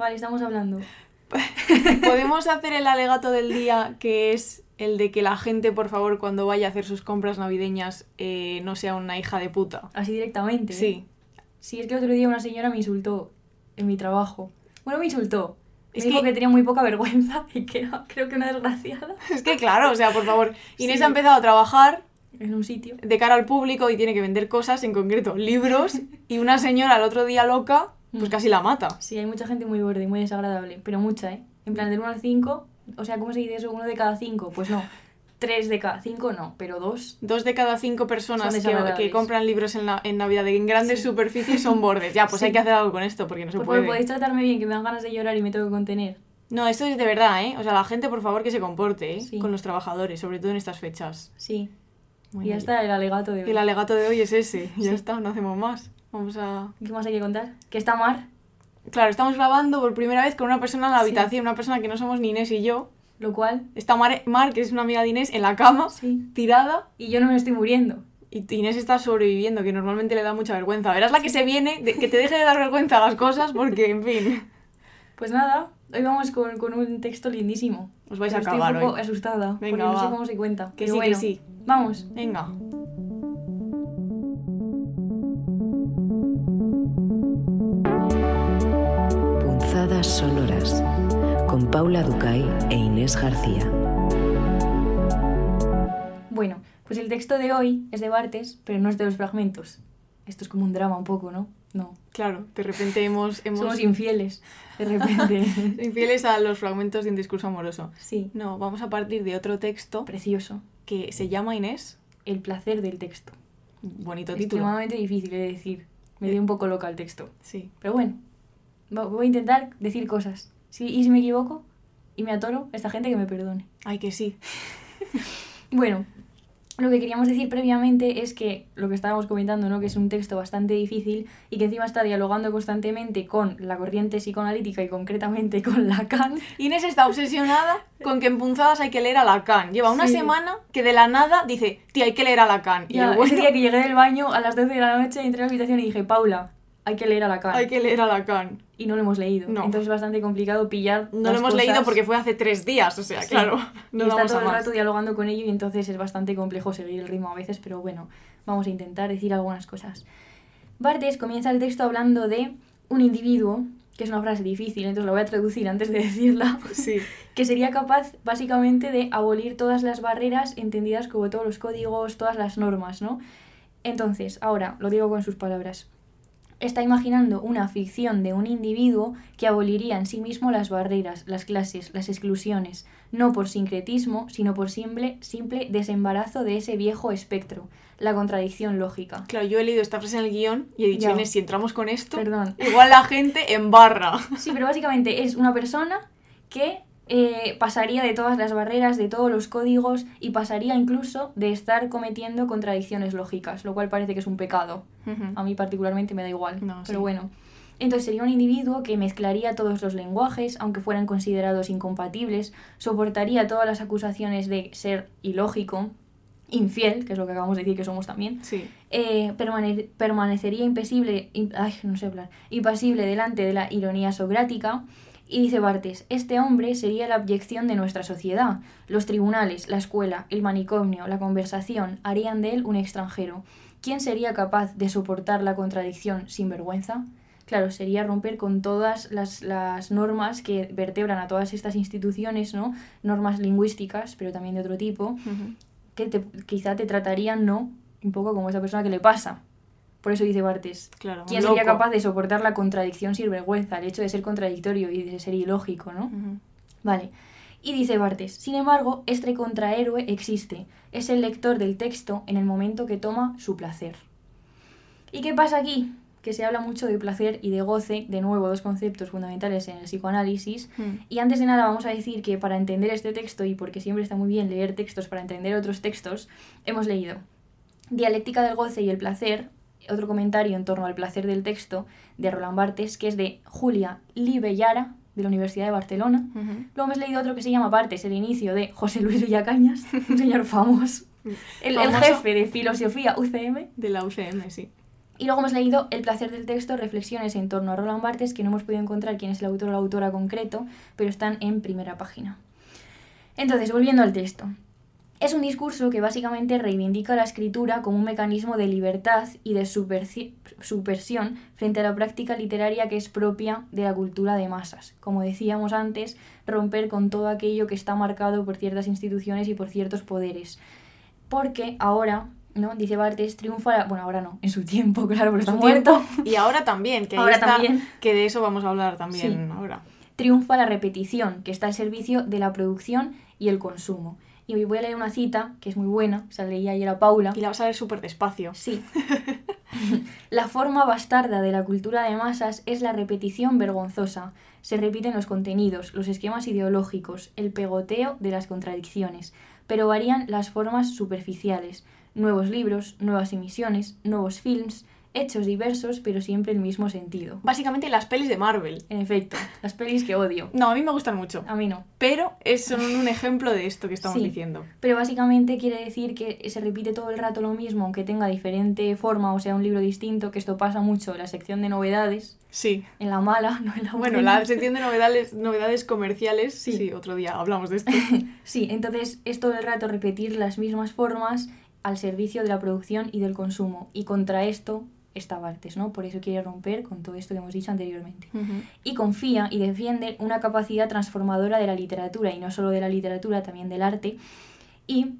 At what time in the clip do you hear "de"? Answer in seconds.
4.96-5.10, 9.38-9.50, 23.02-23.18, 33.84-33.94, 35.70-35.78, 37.44-37.54, 45.02-45.10, 46.98-47.04, 53.32-53.44, 53.94-54.08, 65.02-65.08, 71.82-71.94, 72.36-72.44, 97.38-97.52, 98.00-98.08, 98.98-99.04, 102.54-102.62, 104.78-104.84, 107.04-107.10, 109.24-109.36, 115.30-115.38, 140.82-140.92, 144.74-144.80, 162.28-162.54, 165.92-165.98, 168.90-169.10, 178.22-178.34, 186.44-186.58, 198.04-198.14, 198.96-199.08, 201.34-201.50, 214.48-214.70, 217.56-217.62, 223.44-223.52, 227.68-227.76, 232.42-232.50, 234.76-234.88, 244.56-244.62, 251.90-252.00, 254.02-254.08, 255.02-255.18, 266.86-266.98, 267.50-267.60, 268.08-268.20, 271.38-271.46, 282.18-282.30, 283.16-283.40, 285.14-285.22, 285.66-285.72, 288.54-288.70, 292.34-292.46, 293.76-293.88, 308.56-308.66, 309.52-309.66, 313.70-313.82, 314.36-314.48, 328.14-328.24, 332.22-332.38, 341.42-341.52, 342.04-342.16, 348.20-348.30, 358.28-358.36, 363.52-363.66, 371.62-371.68, 374.74-374.80, 377.70-377.76, 382.42-382.48, 391.58-391.66, 392.70-392.80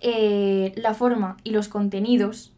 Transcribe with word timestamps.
eh, 0.00 0.72
la 0.76 0.94
forma 0.94 1.36
y 1.44 1.50
los 1.50 1.68
contenidos 1.68 2.52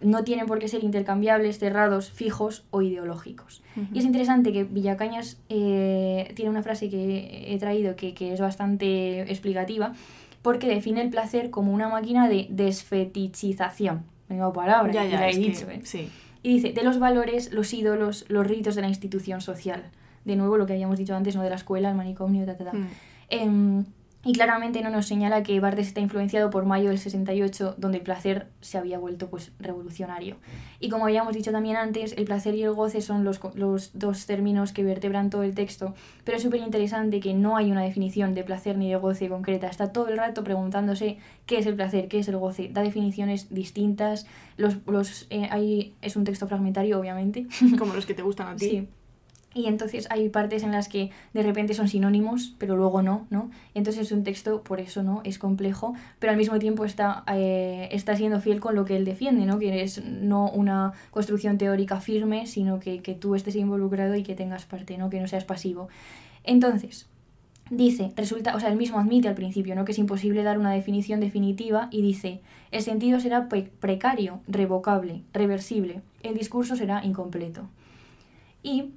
no 0.00 0.24
tienen 0.24 0.46
por 0.46 0.58
qué 0.58 0.68
ser 0.68 0.82
intercambiables, 0.82 1.58
cerrados, 1.58 2.10
fijos 2.10 2.64
o 2.70 2.80
ideológicos. 2.80 3.62
Y 3.92 3.98
es 3.98 4.04
interesante 4.04 4.52
que 4.52 4.64
Villacañas 4.64 5.38
eh, 5.50 6.32
tiene 6.34 6.50
una 6.50 6.62
frase 6.62 6.88
que 6.88 7.52
he 7.52 7.58
traído 7.58 7.96
que, 7.96 8.14
que 8.14 8.32
es 8.32 8.40
bastante 8.40 9.20
explicativa, 9.22 9.92
porque 10.40 10.68
define 10.68 11.02
el 11.02 11.10
placer 11.10 11.50
como 11.50 11.72
una 11.72 11.90
máquina 11.90 12.28
de 12.28 12.46
desfetichización 12.48 14.04
nueva 14.36 14.52
palabra, 14.52 14.92
ya, 14.92 15.04
ya, 15.04 15.28
he 15.28 15.36
dicho. 15.36 15.68
¿eh? 15.70 15.80
sí. 15.84 16.10
Y 16.42 16.54
dice, 16.54 16.72
de 16.72 16.82
los 16.82 16.98
valores, 16.98 17.52
los 17.52 17.72
ídolos, 17.74 18.24
los 18.28 18.46
ritos 18.46 18.74
de 18.74 18.82
la 18.82 18.88
institución 18.88 19.40
social. 19.40 19.84
De 20.24 20.36
nuevo, 20.36 20.56
lo 20.56 20.66
que 20.66 20.72
habíamos 20.72 20.98
dicho 20.98 21.14
antes, 21.14 21.36
¿no? 21.36 21.42
De 21.42 21.50
la 21.50 21.56
escuela, 21.56 21.90
el 21.90 21.96
manicomio, 21.96 22.46
ta, 22.46 22.56
ta, 22.56 22.64
ta. 22.64 22.72
Mm. 22.72 22.88
Em, 23.28 23.84
y 24.22 24.34
claramente 24.34 24.82
no 24.82 24.90
nos 24.90 25.06
señala 25.06 25.42
que 25.42 25.58
Barthes 25.60 25.86
está 25.86 26.00
influenciado 26.00 26.50
por 26.50 26.66
Mayo 26.66 26.90
del 26.90 26.98
68, 26.98 27.76
donde 27.78 27.98
el 27.98 28.04
placer 28.04 28.48
se 28.60 28.76
había 28.76 28.98
vuelto 28.98 29.30
pues 29.30 29.52
revolucionario. 29.58 30.36
Y 30.78 30.90
como 30.90 31.04
habíamos 31.04 31.34
dicho 31.34 31.52
también 31.52 31.76
antes, 31.76 32.12
el 32.18 32.26
placer 32.26 32.54
y 32.54 32.62
el 32.62 32.74
goce 32.74 33.00
son 33.00 33.24
los, 33.24 33.40
los 33.54 33.98
dos 33.98 34.26
términos 34.26 34.72
que 34.72 34.84
vertebran 34.84 35.30
todo 35.30 35.42
el 35.42 35.54
texto, 35.54 35.94
pero 36.24 36.36
es 36.36 36.42
súper 36.42 36.60
interesante 36.60 37.20
que 37.20 37.32
no 37.32 37.56
hay 37.56 37.72
una 37.72 37.82
definición 37.82 38.34
de 38.34 38.44
placer 38.44 38.76
ni 38.76 38.90
de 38.90 38.96
goce 38.96 39.30
concreta. 39.30 39.68
Está 39.68 39.90
todo 39.90 40.08
el 40.08 40.18
rato 40.18 40.44
preguntándose 40.44 41.16
qué 41.46 41.58
es 41.58 41.66
el 41.66 41.74
placer, 41.74 42.08
qué 42.08 42.18
es 42.18 42.28
el 42.28 42.36
goce. 42.36 42.68
Da 42.70 42.82
definiciones 42.82 43.48
distintas. 43.48 44.26
Los, 44.58 44.76
los, 44.86 45.28
eh, 45.30 45.92
es 46.02 46.16
un 46.16 46.24
texto 46.24 46.46
fragmentario, 46.46 47.00
obviamente. 47.00 47.46
Como 47.78 47.94
los 47.94 48.04
que 48.04 48.12
te 48.12 48.22
gustan 48.22 48.48
a 48.48 48.56
ti. 48.56 48.68
Sí. 48.68 48.88
Y 49.52 49.66
entonces 49.66 50.06
hay 50.10 50.28
partes 50.28 50.62
en 50.62 50.70
las 50.70 50.88
que 50.88 51.10
de 51.34 51.42
repente 51.42 51.74
son 51.74 51.88
sinónimos, 51.88 52.54
pero 52.58 52.76
luego 52.76 53.02
no, 53.02 53.26
¿no? 53.30 53.50
Entonces 53.74 54.06
es 54.06 54.12
un 54.12 54.22
texto, 54.22 54.62
por 54.62 54.78
eso, 54.78 55.02
¿no? 55.02 55.22
Es 55.24 55.40
complejo, 55.40 55.94
pero 56.20 56.30
al 56.30 56.36
mismo 56.36 56.60
tiempo 56.60 56.84
está, 56.84 57.24
eh, 57.32 57.88
está 57.90 58.14
siendo 58.14 58.40
fiel 58.40 58.60
con 58.60 58.76
lo 58.76 58.84
que 58.84 58.96
él 58.96 59.04
defiende, 59.04 59.46
¿no? 59.46 59.58
Que 59.58 59.82
es 59.82 60.04
no 60.04 60.48
una 60.50 60.92
construcción 61.10 61.58
teórica 61.58 62.00
firme, 62.00 62.46
sino 62.46 62.78
que, 62.78 63.02
que 63.02 63.14
tú 63.14 63.34
estés 63.34 63.56
involucrado 63.56 64.14
y 64.14 64.22
que 64.22 64.36
tengas 64.36 64.66
parte, 64.66 64.96
¿no? 64.98 65.10
Que 65.10 65.18
no 65.18 65.26
seas 65.26 65.44
pasivo. 65.44 65.88
Entonces, 66.44 67.08
dice, 67.70 68.12
resulta, 68.16 68.54
o 68.54 68.60
sea, 68.60 68.68
él 68.68 68.76
mismo 68.76 69.00
admite 69.00 69.26
al 69.26 69.34
principio, 69.34 69.74
¿no? 69.74 69.84
Que 69.84 69.92
es 69.92 69.98
imposible 69.98 70.44
dar 70.44 70.58
una 70.58 70.72
definición 70.72 71.18
definitiva 71.18 71.88
y 71.90 72.02
dice, 72.02 72.40
el 72.70 72.82
sentido 72.82 73.18
será 73.18 73.48
precario, 73.48 74.40
revocable, 74.46 75.22
reversible, 75.32 76.02
el 76.22 76.34
discurso 76.36 76.76
será 76.76 77.04
incompleto. 77.04 77.68
Y 78.62 78.92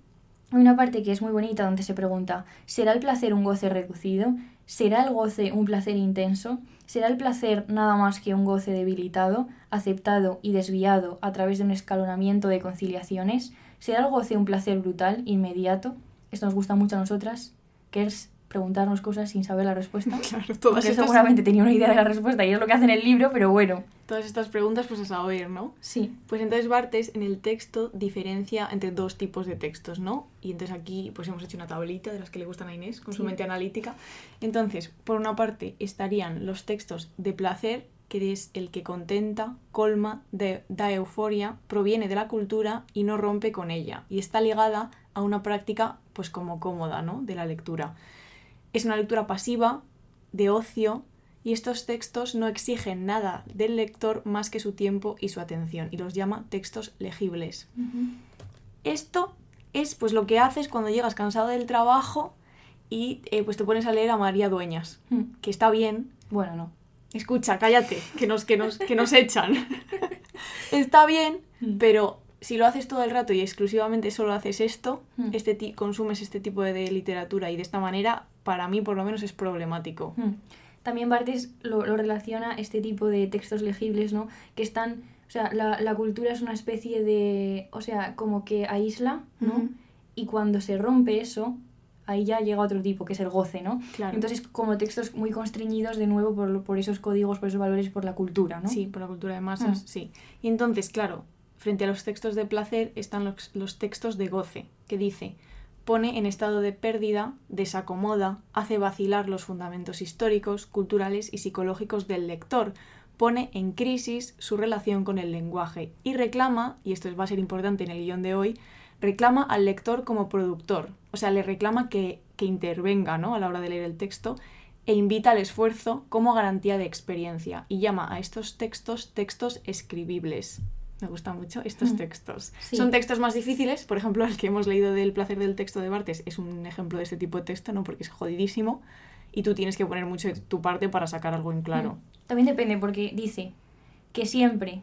hay 0.58 0.62
una 0.62 0.76
parte 0.76 1.04
que 1.04 1.12
es 1.12 1.22
muy 1.22 1.32
bonita 1.32 1.66
donde 1.66 1.84
se 1.84 1.94
pregunta, 1.94 2.46
¿será 2.66 2.92
el 2.94 3.00
placer 3.00 3.34
un 3.34 3.44
goce 3.44 3.70
reducido? 3.70 4.36
¿Será 4.66 5.04
el 5.04 5.14
goce 5.14 5.52
un 5.52 5.66
placer 5.66 5.96
intenso? 5.96 6.60
¿Será 6.86 7.08
el 7.08 7.18
placer 7.18 7.66
nada 7.68 7.96
más 7.96 8.20
que 8.20 8.34
un 8.34 8.46
goce 8.46 8.72
debilitado, 8.72 9.48
aceptado 9.70 10.40
y 10.42 10.52
desviado 10.52 11.20
a 11.22 11.32
través 11.32 11.58
de 11.58 11.66
un 11.66 11.72
escalonamiento 11.72 12.48
de 12.48 12.60
conciliaciones? 12.60 13.54
¿Será 13.80 14.06
el 14.06 14.12
goce 14.12 14.38
un 14.38 14.46
placer 14.46 14.80
brutal, 14.80 15.24
inmediato? 15.26 15.96
Esto 16.32 16.46
nos 16.46 16.56
gusta 16.56 16.76
mucho 16.76 16.96
a 16.96 17.00
nosotras. 17.00 17.54
Kers 17.92 18.33
preguntarnos 18.54 19.02
cosas 19.02 19.32
sin 19.32 19.44
saber 19.44 19.66
la 19.66 19.74
respuesta. 19.74 20.18
Claro, 20.30 20.56
todas 20.60 20.86
estas... 20.86 21.06
seguramente 21.06 21.44
tenía 21.44 21.64
una 21.64 21.74
idea 21.74 21.90
de 21.90 21.96
la 21.96 22.06
respuesta 22.06 22.46
y 22.46 22.54
es 22.54 22.60
lo 22.60 22.66
que 22.66 22.74
hace 22.74 22.86
en 22.86 22.92
el 22.92 23.04
libro, 23.04 23.32
pero 23.34 23.50
bueno. 23.50 23.84
Todas 24.06 24.26
estas 24.26 24.48
preguntas 24.48 24.86
pues 24.88 25.00
a 25.02 25.06
saber, 25.06 25.50
¿no? 25.50 25.74
Sí. 25.82 26.16
Pues 26.28 26.42
entonces 26.42 26.68
Bartes 26.68 27.12
en 27.14 27.24
el 27.24 27.40
texto 27.40 27.90
diferencia 27.94 28.70
entre 28.72 28.92
dos 28.92 29.18
tipos 29.18 29.46
de 29.46 29.56
textos, 29.56 30.00
¿no? 30.00 30.28
Y 30.42 30.52
entonces 30.52 30.76
aquí 30.76 31.12
pues 31.14 31.28
hemos 31.28 31.44
hecho 31.44 31.58
una 31.58 31.68
tablita 31.68 32.14
de 32.14 32.20
las 32.20 32.30
que 32.30 32.40
le 32.40 32.46
gustan 32.46 32.70
a 32.70 32.76
Inés 32.76 33.02
con 33.02 33.14
su 33.14 33.24
mente 33.24 33.44
analítica. 33.44 33.96
Entonces, 34.40 34.92
por 35.04 35.18
una 35.18 35.36
parte 35.36 35.76
estarían 35.80 36.46
los 36.46 36.66
textos 36.66 37.10
de 37.18 37.34
placer, 37.34 37.88
que 38.08 38.32
es 38.32 38.52
el 38.54 38.70
que 38.70 38.84
contenta, 38.84 39.56
colma, 39.72 40.22
da 40.32 40.92
euforia, 40.92 41.58
proviene 41.68 42.08
de 42.08 42.16
la 42.16 42.28
cultura 42.28 42.84
y 42.94 43.04
no 43.04 43.18
rompe 43.18 43.52
con 43.52 43.72
ella. 43.72 44.04
Y 44.10 44.20
está 44.20 44.40
ligada 44.42 44.92
a 45.14 45.22
una 45.22 45.44
práctica 45.44 45.98
pues 46.14 46.30
como 46.30 46.60
cómoda, 46.60 47.02
¿no? 47.02 47.22
De 47.24 47.36
la 47.36 47.46
lectura. 47.46 47.96
Es 48.74 48.86
una 48.86 48.98
lectura 48.98 49.28
pasiva, 49.28 49.82
de 50.32 50.50
ocio, 50.50 51.04
y 51.44 51.54
estos 51.54 51.86
textos 51.86 52.36
no 52.36 52.48
exigen 52.48 53.06
nada 53.06 53.44
del 53.54 53.76
lector 53.76 54.22
más 54.26 54.50
que 54.50 54.60
su 54.60 54.72
tiempo 54.72 55.16
y 55.20 55.30
su 55.30 55.40
atención, 55.40 55.90
y 55.92 55.98
los 55.98 56.14
llama 56.14 56.46
textos 56.50 56.94
legibles. 57.00 57.68
Esto 58.84 59.36
es 59.74 59.96
pues 59.96 60.14
lo 60.14 60.26
que 60.26 60.40
haces 60.40 60.68
cuando 60.68 60.90
llegas 60.90 61.16
cansado 61.16 61.48
del 61.48 61.66
trabajo 61.66 62.34
y 62.90 63.22
eh, 63.26 63.44
pues 63.44 63.58
te 63.58 63.64
pones 63.64 63.86
a 63.86 63.92
leer 63.92 64.12
a 64.12 64.18
María 64.18 64.50
Dueñas, 64.50 65.00
mm. 65.10 65.22
que 65.42 65.50
está 65.50 65.70
bien. 65.70 66.12
Bueno, 66.30 66.56
no. 66.56 66.72
Escucha, 67.14 67.60
cállate, 67.60 68.02
que 68.18 68.26
nos, 68.28 68.46
que 68.46 68.58
nos, 68.58 68.78
que 68.78 68.96
nos 68.96 69.14
echan. 69.14 69.68
está 70.72 71.06
bien, 71.06 71.42
mm. 71.60 71.78
pero 71.78 72.23
si 72.44 72.58
lo 72.58 72.66
haces 72.66 72.90
todo 72.90 73.04
el 73.04 73.10
rato 73.10 73.32
y 73.32 73.40
exclusivamente 73.40 74.12
solo 74.12 74.34
haces 74.34 74.60
esto, 74.60 75.02
mm. 75.16 75.30
este 75.32 75.74
consumes 75.76 76.22
este 76.22 76.42
tipo 76.42 76.62
de, 76.62 76.92
literatura 76.92 77.50
y 77.52 77.56
de 77.56 77.62
esta 77.62 77.80
manera, 77.80 78.26
para 78.44 78.68
mí 78.68 78.82
por 78.82 78.98
lo 78.98 79.06
menos 79.06 79.24
es 79.24 79.32
problemático. 79.32 80.14
Hmm. 80.18 80.34
También 80.84 81.08
Bartes 81.08 81.52
lo, 81.62 81.86
lo, 81.86 81.96
relaciona 81.96 82.56
este 82.56 82.82
tipo 82.82 83.08
de 83.08 83.28
textos 83.28 83.62
legibles, 83.62 84.12
¿no? 84.12 84.28
Que 84.56 84.64
están, 84.64 85.04
o 85.28 85.32
sea, 85.32 85.54
la, 85.54 85.80
la 85.80 85.96
cultura 85.96 86.34
es 86.34 86.42
una 86.42 86.52
especie 86.52 87.02
de, 87.02 87.70
o 87.72 87.80
sea, 87.80 88.18
como 88.18 88.44
que 88.44 88.68
aísla, 88.68 89.22
¿no? 89.40 89.70
Y 90.16 90.26
cuando 90.26 90.60
se 90.60 90.78
rompe 90.78 91.22
eso, 91.22 91.56
ahí 92.06 92.26
ya 92.26 92.40
llega 92.40 92.62
otro 92.62 92.82
tipo, 92.82 93.06
que 93.06 93.14
es 93.14 93.22
el 93.22 93.30
goce, 93.30 93.62
¿no? 93.62 93.82
Claro. 93.96 94.16
Entonces, 94.16 94.42
como 94.42 94.78
textos 94.78 95.16
muy 95.16 95.32
constreñidos, 95.32 95.96
de 95.96 96.08
nuevo, 96.08 96.36
por, 96.36 96.64
por 96.64 96.78
esos 96.78 97.00
códigos, 97.00 97.40
por 97.40 97.48
esos 97.48 97.60
valores, 97.62 97.90
por 97.90 98.04
la 98.04 98.14
cultura, 98.14 98.60
¿no? 98.60 98.68
Sí, 98.68 98.88
por 98.88 99.02
la 99.02 99.08
cultura 99.08 99.36
de 99.36 99.42
masas, 99.42 99.84
hmm. 99.84 99.88
sí. 99.88 100.12
Y 100.42 100.50
entonces, 100.50 100.90
claro, 100.90 101.24
frente 101.64 101.86
a 101.86 101.88
los 101.88 102.04
textos 102.04 102.36
de 102.36 102.46
placer 102.46 102.92
están 102.96 103.36
los, 103.54 103.80
textos 103.80 104.18
de 104.18 104.28
goce, 104.28 104.66
que 104.88 104.98
dice 104.98 105.36
pone 105.86 106.18
en 106.18 106.26
estado 106.26 106.62
de 106.62 106.72
pérdida, 106.72 107.34
desacomoda, 107.50 108.40
hace 108.54 108.78
vacilar 108.78 109.28
los 109.28 109.44
fundamentos 109.44 110.02
históricos, 110.02 110.66
culturales 110.66 111.34
y 111.34 111.40
psicológicos 111.40 112.08
del 112.08 112.28
lector, 112.28 112.74
pone 113.18 113.50
en 113.54 113.74
crisis 113.74 114.34
su 114.38 114.56
relación 114.56 115.04
con 115.04 115.18
el 115.18 115.32
lenguaje 115.32 115.92
y 116.04 116.14
reclama, 116.14 116.78
y 116.86 116.94
esto 116.94 117.14
va 117.16 117.26
a 117.26 117.28
ser 117.28 117.40
importante 117.40 117.84
en 117.84 117.92
el 117.92 118.04
guion 118.04 118.22
de 118.22 118.34
hoy, 118.34 118.58
reclama 119.02 119.44
al 119.44 119.66
lector 119.66 120.06
como 120.06 120.30
productor, 120.30 120.90
o 121.12 121.18
sea, 121.18 121.32
le 121.32 121.44
reclama 121.44 121.90
que, 121.90 122.22
que 122.38 122.46
intervenga 122.46 123.18
¿no? 123.18 123.36
a 123.36 123.40
la 123.40 123.50
hora 123.50 123.60
de 123.60 123.70
leer 123.70 123.84
el 123.84 123.98
texto 123.98 124.38
e 124.86 124.94
invita 124.94 125.32
al 125.32 125.38
esfuerzo 125.38 126.06
como 126.10 126.34
garantía 126.34 126.78
de 126.78 126.86
experiencia 126.86 127.66
y 127.68 127.80
llama 127.80 128.14
a 128.14 128.20
estos 128.20 128.58
textos 128.58 129.14
textos 129.14 129.62
escribibles. 129.66 130.62
Me 131.02 131.08
gustan 131.08 131.38
mucho 131.38 131.62
estos 131.66 131.94
Mm. 131.94 131.98
textos. 131.98 132.54
Sí. 132.62 132.78
Son 132.78 132.92
textos 132.92 133.20
más 133.20 133.34
difíciles, 133.34 133.84
por 133.86 133.98
ejemplo, 133.98 134.26
el 134.26 134.38
que 134.38 134.48
hemos 134.48 134.68
leído 134.68 134.94
del 134.94 135.12
placer 135.12 135.38
del 135.40 135.56
texto 135.56 135.80
de 135.82 135.90
Bartes 135.90 136.24
es 136.26 136.38
un 136.40 136.66
ejemplo 136.66 136.98
de 136.98 137.04
este 137.04 137.18
tipo 137.18 137.38
de 137.38 137.44
texto, 137.44 137.74
¿no? 137.74 137.84
Porque 137.84 138.04
es 138.04 138.10
jodidísimo 138.10 138.82
y 139.34 139.44
tú 139.44 139.54
tienes 139.54 139.76
que 139.78 139.86
poner 139.86 140.06
mucho 140.06 140.28
de 140.30 140.36
tu 140.36 140.62
parte 140.62 140.88
para 140.90 141.08
sacar 141.08 141.34
algo 141.34 141.52
en 141.52 141.62
claro. 141.62 141.98
También 142.28 142.46
depende 142.46 142.78
porque 142.78 143.12
dice 143.14 143.52
que 144.14 144.26
siempre 144.26 144.82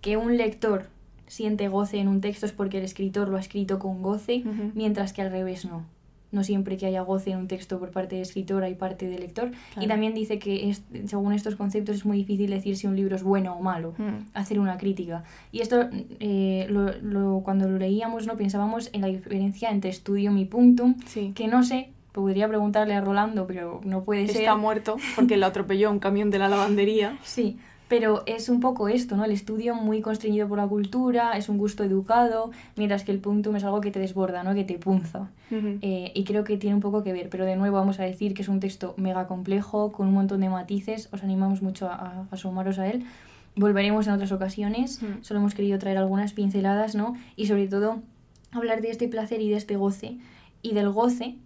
que 0.00 0.16
un 0.16 0.36
lector 0.36 0.86
siente 1.26 1.68
goce 1.68 1.98
en 1.98 2.08
un 2.08 2.20
texto 2.22 2.46
es 2.46 2.52
porque 2.52 2.78
el 2.78 2.84
escritor 2.84 3.28
lo 3.28 3.36
ha 3.36 3.40
escrito 3.40 3.78
con 3.78 4.00
goce, 4.00 4.42
mientras 4.74 5.12
que 5.12 5.20
al 5.20 5.30
revés 5.30 5.66
no. 5.66 5.84
No 6.30 6.44
siempre 6.44 6.76
que 6.76 6.84
haya 6.86 7.00
goce 7.02 7.30
en 7.30 7.38
un 7.38 7.48
texto 7.48 7.78
por 7.78 7.90
parte 7.90 8.16
del 8.16 8.22
escritor 8.22 8.62
hay 8.62 8.74
parte 8.74 9.08
del 9.08 9.20
lector. 9.20 9.50
Y 9.80 9.86
también 9.86 10.14
dice 10.14 10.38
que 10.38 10.68
es- 10.68 10.82
según 11.06 11.32
estos 11.32 11.56
conceptos 11.56 11.96
es 11.96 12.04
muy 12.04 12.18
difícil 12.18 12.50
decir 12.50 12.76
si 12.76 12.86
un 12.86 12.96
libro 12.96 13.16
es 13.16 13.22
bueno 13.22 13.54
o 13.54 13.62
malo, 13.62 13.94
Mm. 13.96 14.26
hacer 14.34 14.60
una 14.60 14.76
crítica. 14.76 15.24
Y 15.52 15.60
esto 15.60 15.88
eh, 16.20 16.66
lo- 16.68 16.92
lo- 17.00 17.40
cuando 17.44 17.66
lo 17.68 17.78
leíamos 17.78 18.26
no 18.26 18.36
pensábamos 18.36 18.90
en 18.92 19.00
la 19.00 19.06
diferencia 19.06 19.70
entre 19.70 19.92
studium 19.92 20.36
y 20.38 20.44
punctum, 20.44 20.96
Sí. 21.06 21.32
que 21.34 21.48
no 21.48 21.62
sé, 21.62 21.90
podría 22.12 22.48
preguntarle 22.48 22.94
a 22.94 23.00
Rolando, 23.00 23.46
pero 23.46 23.80
no 23.84 24.02
puede 24.04 24.26
ser. 24.26 24.38
Está 24.38 24.56
muerto 24.56 24.96
porque 25.16 25.36
le 25.36 25.46
atropelló 25.46 25.90
un 25.90 25.98
camión 25.98 26.30
de 26.30 26.38
la 26.40 26.48
lavandería. 26.48 27.16
Sí, 27.22 27.56
pero 27.88 28.22
es 28.26 28.48
un 28.50 28.60
poco 28.60 28.88
esto, 28.88 29.16
¿no? 29.16 29.24
El 29.24 29.30
estudio 29.32 29.74
muy 29.74 30.00
constreñido 30.02 30.46
por 30.46 30.58
la 30.58 30.66
cultura, 30.66 31.32
es 31.38 31.48
un 31.48 31.56
gusto 31.58 31.84
educado, 31.84 32.50
mientras 32.76 33.02
que 33.02 33.12
el 33.12 33.18
puntum 33.18 33.56
es 33.56 33.64
algo 33.64 33.80
que 33.80 33.90
te 33.90 33.98
desborda, 33.98 34.42
¿no? 34.42 34.54
Que 34.54 34.64
te 34.64 34.78
punza. 34.78 35.30
Eh, 35.50 36.12
y 36.14 36.24
creo 36.24 36.44
que 36.44 36.58
tiene 36.58 36.74
un 36.76 36.82
poco 36.82 37.02
que 37.02 37.12
ver, 37.14 37.30
pero 37.30 37.46
de 37.46 37.56
nuevo 37.56 37.76
vamos 37.76 37.98
a 38.00 38.02
decir 38.04 38.34
que 38.34 38.42
es 38.42 38.48
un 38.48 38.60
texto 38.60 38.92
mega 38.98 39.26
complejo, 39.26 39.90
con 39.92 40.06
un 40.08 40.14
montón 40.14 40.40
de 40.42 40.50
matices, 40.50 41.08
os 41.12 41.22
animamos 41.22 41.62
mucho 41.62 41.88
a, 41.88 41.94
a 41.94 42.26
asomaros 42.30 42.78
a 42.78 42.88
él. 42.88 43.04
Volveremos 43.56 44.06
en 44.06 44.12
otras 44.12 44.30
ocasiones, 44.32 45.02
Mm. 45.02 45.22
solo 45.22 45.40
hemos 45.40 45.54
querido 45.54 45.78
traer 45.78 45.96
algunas 45.98 46.32
pinceladas, 46.34 46.94
¿no? 46.94 47.16
Y 47.36 47.46
sobre 47.46 47.66
todo 47.68 48.00
hablar 48.52 48.82
de 48.82 48.90
este 48.90 49.08
placer 49.08 49.40
y 49.40 49.48
de 49.48 49.56
este 49.56 49.76
goce, 49.76 50.18
y 50.62 50.74
del 50.74 50.90
goce, 50.90 51.36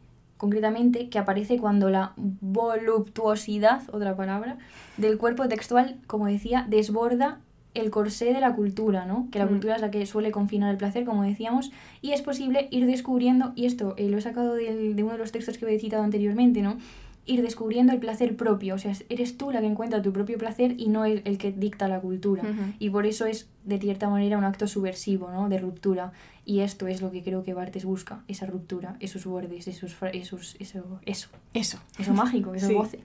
concretamente, 0.43 1.09
que 1.09 1.21
aparece 1.21 1.57
cuando 1.59 1.89
la 1.89 2.15
voluptuosidad, 2.17 3.83
otra 3.93 4.17
palabra, 4.17 4.59
del 4.97 5.17
cuerpo 5.17 5.47
textual, 5.47 5.99
como 6.09 6.27
decía, 6.27 6.67
desborda 6.69 7.39
el 7.75 7.91
corsé 7.91 8.35
de 8.35 8.41
la 8.41 8.53
cultura, 8.57 9.07
¿no? 9.07 9.29
Que 9.31 9.39
la 9.39 9.47
Mm. 9.47 9.51
cultura 9.51 9.77
es 9.77 9.81
la 9.81 9.93
que 9.93 10.05
suele 10.05 10.33
confinar 10.33 10.73
el 10.73 10.77
placer, 10.79 11.05
como 11.05 11.23
decíamos, 11.23 11.71
y 12.03 12.11
es 12.11 12.23
posible 12.23 12.67
ir 12.73 12.87
descubriendo, 12.87 13.53
y 13.55 13.67
esto 13.67 13.95
eh, 13.97 14.09
lo 14.09 14.19
he 14.19 14.21
sacado 14.21 14.55
del- 14.55 14.97
de 14.97 15.03
uno 15.05 15.13
de 15.13 15.19
los 15.19 15.31
textos 15.31 15.59
que 15.59 15.73
he 15.73 15.79
citado 15.79 16.03
anteriormente, 16.03 16.61
¿no? 16.61 16.77
Ir 17.25 17.41
descubriendo 17.43 17.93
el 17.93 18.01
placer 18.01 18.37
propio, 18.37 18.75
o 18.75 18.79
sea, 18.79 18.93
eres 19.09 19.37
tú 19.39 19.53
la 19.53 19.61
que 19.61 19.67
encuentra 19.67 20.03
tu 20.03 20.13
propio 20.13 20.39
placer 20.39 20.75
y 20.77 20.89
no 20.89 21.05
el, 21.05 21.23
el 21.25 21.39
que 21.39 21.53
dicta 21.53 21.87
la 21.87 22.01
cultura. 22.01 22.43
Y 22.81 22.91
por 22.91 23.07
eso 23.07 23.27
es, 23.27 23.49
de 23.65 23.79
cierta 23.79 24.09
manera, 24.09 24.37
un 24.39 24.45
acto 24.45 24.67
subversivo, 24.67 25.31
¿no? 25.31 25.49
De 25.49 25.59
ruptura. 25.59 26.11
Y 26.45 26.61
esto 26.61 26.89
es 26.89 27.01
lo 27.01 27.13
que 27.13 27.23
creo 27.23 27.45
que 27.45 27.55
Bartes 27.55 27.85
busca, 27.85 28.25
esa 28.27 28.47
ruptura, 28.47 28.97
esos 28.99 29.25
bordes, 29.25 29.69
esos, 29.69 29.95
esos, 30.13 30.57
eso, 30.59 30.99
eso, 31.07 31.29
Eso. 31.55 31.79
eso 31.99 32.13
mágico, 32.13 32.55
eso 32.57 32.67
Sí. 32.67 32.75
goce. 32.75 33.01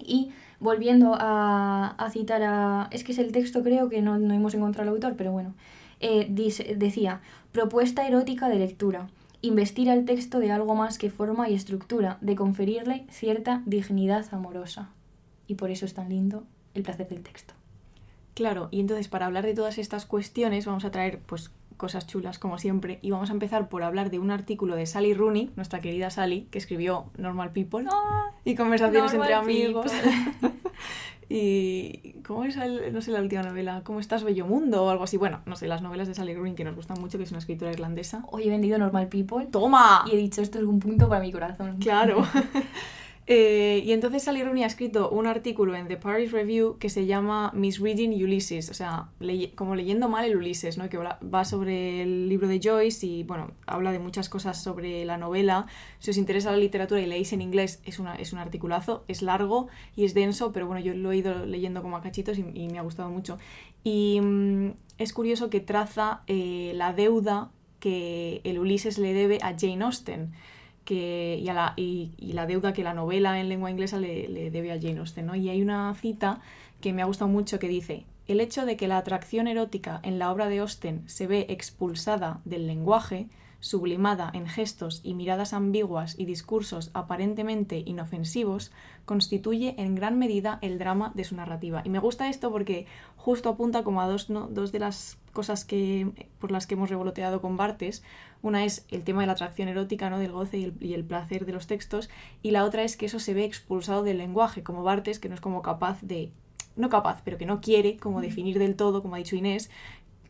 Y 0.00 0.30
volviendo 0.58 1.14
a, 1.16 1.90
a 1.96 2.10
citar 2.10 2.42
a... 2.42 2.88
Es 2.90 3.04
que 3.04 3.12
es 3.12 3.18
el 3.18 3.30
texto, 3.30 3.62
creo 3.62 3.88
que 3.88 4.02
no, 4.02 4.18
no 4.18 4.34
hemos 4.34 4.54
encontrado 4.54 4.88
al 4.90 4.94
autor, 4.96 5.14
pero 5.16 5.30
bueno. 5.30 5.54
Eh, 6.00 6.26
dice- 6.28 6.74
decía, 6.76 7.20
propuesta 7.52 8.06
erótica 8.08 8.48
de 8.48 8.58
lectura. 8.58 9.08
Investir 9.44 9.90
al 9.90 10.06
texto 10.06 10.38
de 10.38 10.50
algo 10.50 10.74
más 10.74 10.96
que 10.96 11.10
forma 11.10 11.50
y 11.50 11.54
estructura, 11.54 12.16
de 12.22 12.34
conferirle 12.34 13.04
cierta 13.10 13.62
dignidad 13.66 14.24
amorosa. 14.32 14.88
Y 15.46 15.56
por 15.56 15.70
eso 15.70 15.84
es 15.84 15.92
tan 15.92 16.08
lindo 16.08 16.44
el 16.72 16.82
placer 16.82 17.10
del 17.10 17.22
texto. 17.22 17.52
Claro, 18.32 18.68
y 18.70 18.80
entonces 18.80 19.08
para 19.08 19.26
hablar 19.26 19.44
de 19.44 19.52
todas 19.52 19.76
estas 19.76 20.06
cuestiones 20.06 20.64
vamos 20.64 20.86
a 20.86 20.90
traer 20.90 21.18
pues 21.26 21.50
cosas 21.76 22.06
chulas 22.06 22.38
como 22.38 22.56
siempre 22.56 23.00
y 23.02 23.10
vamos 23.10 23.28
a 23.28 23.34
empezar 23.34 23.68
por 23.68 23.82
hablar 23.82 24.08
de 24.08 24.18
un 24.18 24.30
artículo 24.30 24.76
de 24.76 24.86
Sally 24.86 25.12
Rooney, 25.12 25.50
nuestra 25.56 25.82
querida 25.82 26.08
Sally, 26.08 26.48
que 26.50 26.56
escribió 26.56 27.10
Normal 27.18 27.52
People 27.52 27.86
y 28.46 28.54
conversaciones 28.54 29.12
Normal 29.12 29.30
entre 29.30 29.34
amigos. 29.34 29.92
y 31.28 32.14
¿cómo 32.26 32.44
es 32.44 32.56
el- 32.56 32.92
no 32.92 33.00
sé 33.00 33.10
la 33.10 33.20
última 33.20 33.42
novela? 33.42 33.82
¿Cómo 33.84 34.00
estás 34.00 34.24
bello 34.24 34.46
mundo 34.46 34.84
o 34.84 34.90
algo 34.90 35.04
así? 35.04 35.16
Bueno, 35.16 35.40
no 35.46 35.56
sé, 35.56 35.66
las 35.68 35.82
novelas 35.82 36.08
de 36.08 36.14
Sally 36.14 36.34
Rooney 36.34 36.54
que 36.54 36.64
nos 36.64 36.74
gustan 36.76 37.00
mucho, 37.00 37.18
que 37.18 37.24
es 37.24 37.30
una 37.30 37.38
escritora 37.38 37.70
irlandesa. 37.72 38.24
Hoy 38.30 38.44
he 38.44 38.50
vendido 38.50 38.78
Normal 38.78 39.08
People 39.08 39.46
¡Toma! 39.46 40.04
y 40.06 40.12
he 40.14 40.16
dicho 40.16 40.42
esto 40.42 40.58
es 40.58 40.64
un 40.64 40.80
punto 40.80 41.08
para 41.08 41.20
mi 41.20 41.32
corazón. 41.32 41.78
Claro. 41.78 42.22
Eh, 43.26 43.82
y 43.86 43.92
entonces 43.92 44.22
Sally 44.24 44.42
ha 44.42 44.66
escrito 44.66 45.08
un 45.08 45.26
artículo 45.26 45.74
en 45.74 45.88
The 45.88 45.96
Paris 45.96 46.30
Review 46.30 46.76
que 46.78 46.90
se 46.90 47.06
llama 47.06 47.52
Misreading 47.54 48.10
Ulysses, 48.22 48.68
o 48.68 48.74
sea, 48.74 49.08
como 49.54 49.74
leyendo 49.76 50.10
mal 50.10 50.26
el 50.26 50.36
Ulises, 50.36 50.76
¿no? 50.76 50.90
que 50.90 50.98
va- 50.98 51.44
sobre 51.46 52.02
el 52.02 52.28
libro 52.28 52.48
de 52.48 52.60
Joyce 52.62 53.06
y, 53.06 53.22
bueno, 53.22 53.52
habla 53.66 53.92
de 53.92 53.98
muchas 53.98 54.28
cosas 54.28 54.62
sobre 54.62 55.06
la 55.06 55.16
novela. 55.16 55.66
Si 56.00 56.10
os 56.10 56.18
interesa 56.18 56.50
la 56.50 56.58
literatura 56.58 57.00
y 57.00 57.06
leéis 57.06 57.32
en 57.32 57.40
inglés, 57.40 57.80
es, 57.86 57.98
es 58.18 58.32
un 58.34 58.38
articulazo, 58.38 59.04
es 59.08 59.22
largo 59.22 59.68
y 59.96 60.04
es 60.04 60.12
denso, 60.12 60.52
pero 60.52 60.66
bueno, 60.66 60.84
yo 60.84 60.92
lo 60.94 61.10
he 61.10 61.16
ido 61.16 61.46
leyendo 61.46 61.80
como 61.80 61.96
a 61.96 62.02
cachitos 62.02 62.36
y, 62.38 62.44
y 62.52 62.68
me 62.68 62.78
ha 62.78 62.82
gustado 62.82 63.08
mucho. 63.08 63.38
Y 63.84 64.20
mm, 64.20 64.72
es 64.98 65.14
curioso 65.14 65.48
que 65.48 65.60
traza 65.60 66.22
eh, 66.26 66.72
la 66.74 66.92
deuda 66.92 67.50
que 67.80 68.42
el 68.44 68.58
Ulises 68.58 68.98
le 68.98 69.14
debe 69.14 69.38
a 69.40 69.54
Jane 69.58 69.82
Austen 69.84 70.32
que, 70.84 71.38
y, 71.42 71.48
a 71.48 71.54
la, 71.54 71.74
y, 71.76 72.12
y 72.18 72.32
la 72.32 72.46
deuda 72.46 72.72
que 72.72 72.82
la 72.82 72.94
novela 72.94 73.40
en 73.40 73.48
lengua 73.48 73.70
inglesa 73.70 73.98
le, 73.98 74.28
le 74.28 74.50
debe 74.50 74.72
a 74.72 74.80
Jane 74.80 74.98
Austen. 74.98 75.26
¿no? 75.26 75.34
Y 75.34 75.48
hay 75.48 75.62
una 75.62 75.94
cita 75.94 76.40
que 76.80 76.92
me 76.92 77.02
ha 77.02 77.06
gustado 77.06 77.30
mucho 77.30 77.58
que 77.58 77.68
dice, 77.68 78.04
el 78.26 78.40
hecho 78.40 78.64
de 78.64 78.76
que 78.76 78.88
la 78.88 78.98
atracción 78.98 79.46
erótica 79.48 80.00
en 80.02 80.18
la 80.18 80.30
obra 80.30 80.48
de 80.48 80.58
Austen 80.58 81.02
se 81.06 81.26
ve 81.26 81.46
expulsada 81.48 82.40
del 82.44 82.66
lenguaje, 82.66 83.26
sublimada 83.64 84.30
en 84.34 84.46
gestos 84.46 85.00
y 85.02 85.14
miradas 85.14 85.54
ambiguas 85.54 86.16
y 86.18 86.26
discursos 86.26 86.90
aparentemente 86.92 87.82
inofensivos, 87.86 88.72
constituye 89.06 89.74
en 89.78 89.94
gran 89.94 90.18
medida 90.18 90.58
el 90.60 90.78
drama 90.78 91.12
de 91.14 91.24
su 91.24 91.34
narrativa. 91.34 91.80
Y 91.82 91.88
me 91.88 91.98
gusta 91.98 92.28
esto 92.28 92.52
porque 92.52 92.86
justo 93.16 93.48
apunta 93.48 93.82
como 93.82 94.02
a 94.02 94.06
dos, 94.06 94.28
¿no? 94.28 94.48
dos 94.48 94.70
de 94.70 94.80
las 94.80 95.16
cosas 95.32 95.64
que, 95.64 96.28
por 96.38 96.50
las 96.50 96.66
que 96.66 96.74
hemos 96.74 96.90
revoloteado 96.90 97.40
con 97.40 97.56
Bartes. 97.56 98.02
Una 98.42 98.66
es 98.66 98.84
el 98.90 99.02
tema 99.02 99.22
de 99.22 99.28
la 99.28 99.32
atracción 99.32 99.68
erótica, 99.68 100.10
¿no? 100.10 100.18
del 100.18 100.32
goce 100.32 100.58
y 100.58 100.64
el, 100.64 100.74
y 100.80 100.92
el 100.92 101.04
placer 101.04 101.46
de 101.46 101.52
los 101.52 101.66
textos, 101.66 102.10
y 102.42 102.50
la 102.50 102.64
otra 102.64 102.82
es 102.82 102.98
que 102.98 103.06
eso 103.06 103.18
se 103.18 103.32
ve 103.32 103.46
expulsado 103.46 104.02
del 104.02 104.18
lenguaje, 104.18 104.62
como 104.62 104.82
Bartes, 104.82 105.18
que 105.18 105.30
no 105.30 105.36
es 105.36 105.40
como 105.40 105.62
capaz 105.62 106.02
de, 106.02 106.32
no 106.76 106.90
capaz, 106.90 107.22
pero 107.24 107.38
que 107.38 107.46
no 107.46 107.62
quiere 107.62 107.96
como 107.96 108.20
definir 108.20 108.58
del 108.58 108.76
todo, 108.76 109.00
como 109.00 109.14
ha 109.14 109.18
dicho 109.18 109.36
Inés, 109.36 109.70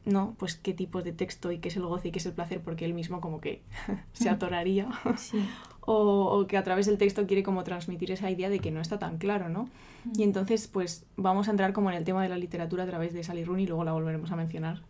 no, 0.04 0.34
pues 0.38 0.56
qué 0.56 0.74
tipos 0.74 1.04
de 1.04 1.12
texto 1.12 1.50
y 1.52 1.58
qué 1.58 1.68
es 1.68 1.76
el 1.76 1.86
goce 1.86 2.08
y 2.08 2.10
qué 2.10 2.18
es 2.18 2.26
el 2.26 2.32
placer, 2.32 2.60
porque 2.60 2.84
él 2.84 2.94
mismo 2.94 3.20
como 3.20 3.40
que 3.40 3.62
se 4.12 4.28
atoraría. 4.28 4.88
Sí. 5.16 5.44
o, 5.80 6.38
o 6.38 6.46
que 6.46 6.56
a 6.56 6.64
través 6.64 6.86
del 6.86 6.98
texto 6.98 7.26
quiere 7.26 7.42
como 7.42 7.64
transmitir 7.64 8.10
esa 8.10 8.30
idea 8.30 8.48
de 8.48 8.58
que 8.58 8.70
no 8.70 8.80
está 8.80 8.98
tan 8.98 9.18
claro, 9.18 9.48
¿no? 9.48 9.68
Y 10.16 10.22
entonces, 10.22 10.68
pues 10.68 11.06
vamos 11.16 11.48
a 11.48 11.50
entrar 11.50 11.72
como 11.72 11.90
en 11.90 11.96
el 11.96 12.04
tema 12.04 12.22
de 12.22 12.28
la 12.28 12.36
literatura 12.36 12.84
a 12.84 12.86
través 12.86 13.14
de 13.14 13.24
Sally 13.24 13.44
Rooney 13.44 13.64
y 13.64 13.66
luego 13.66 13.84
la 13.84 13.92
volveremos 13.92 14.30
a 14.30 14.36
mencionar. 14.36 14.82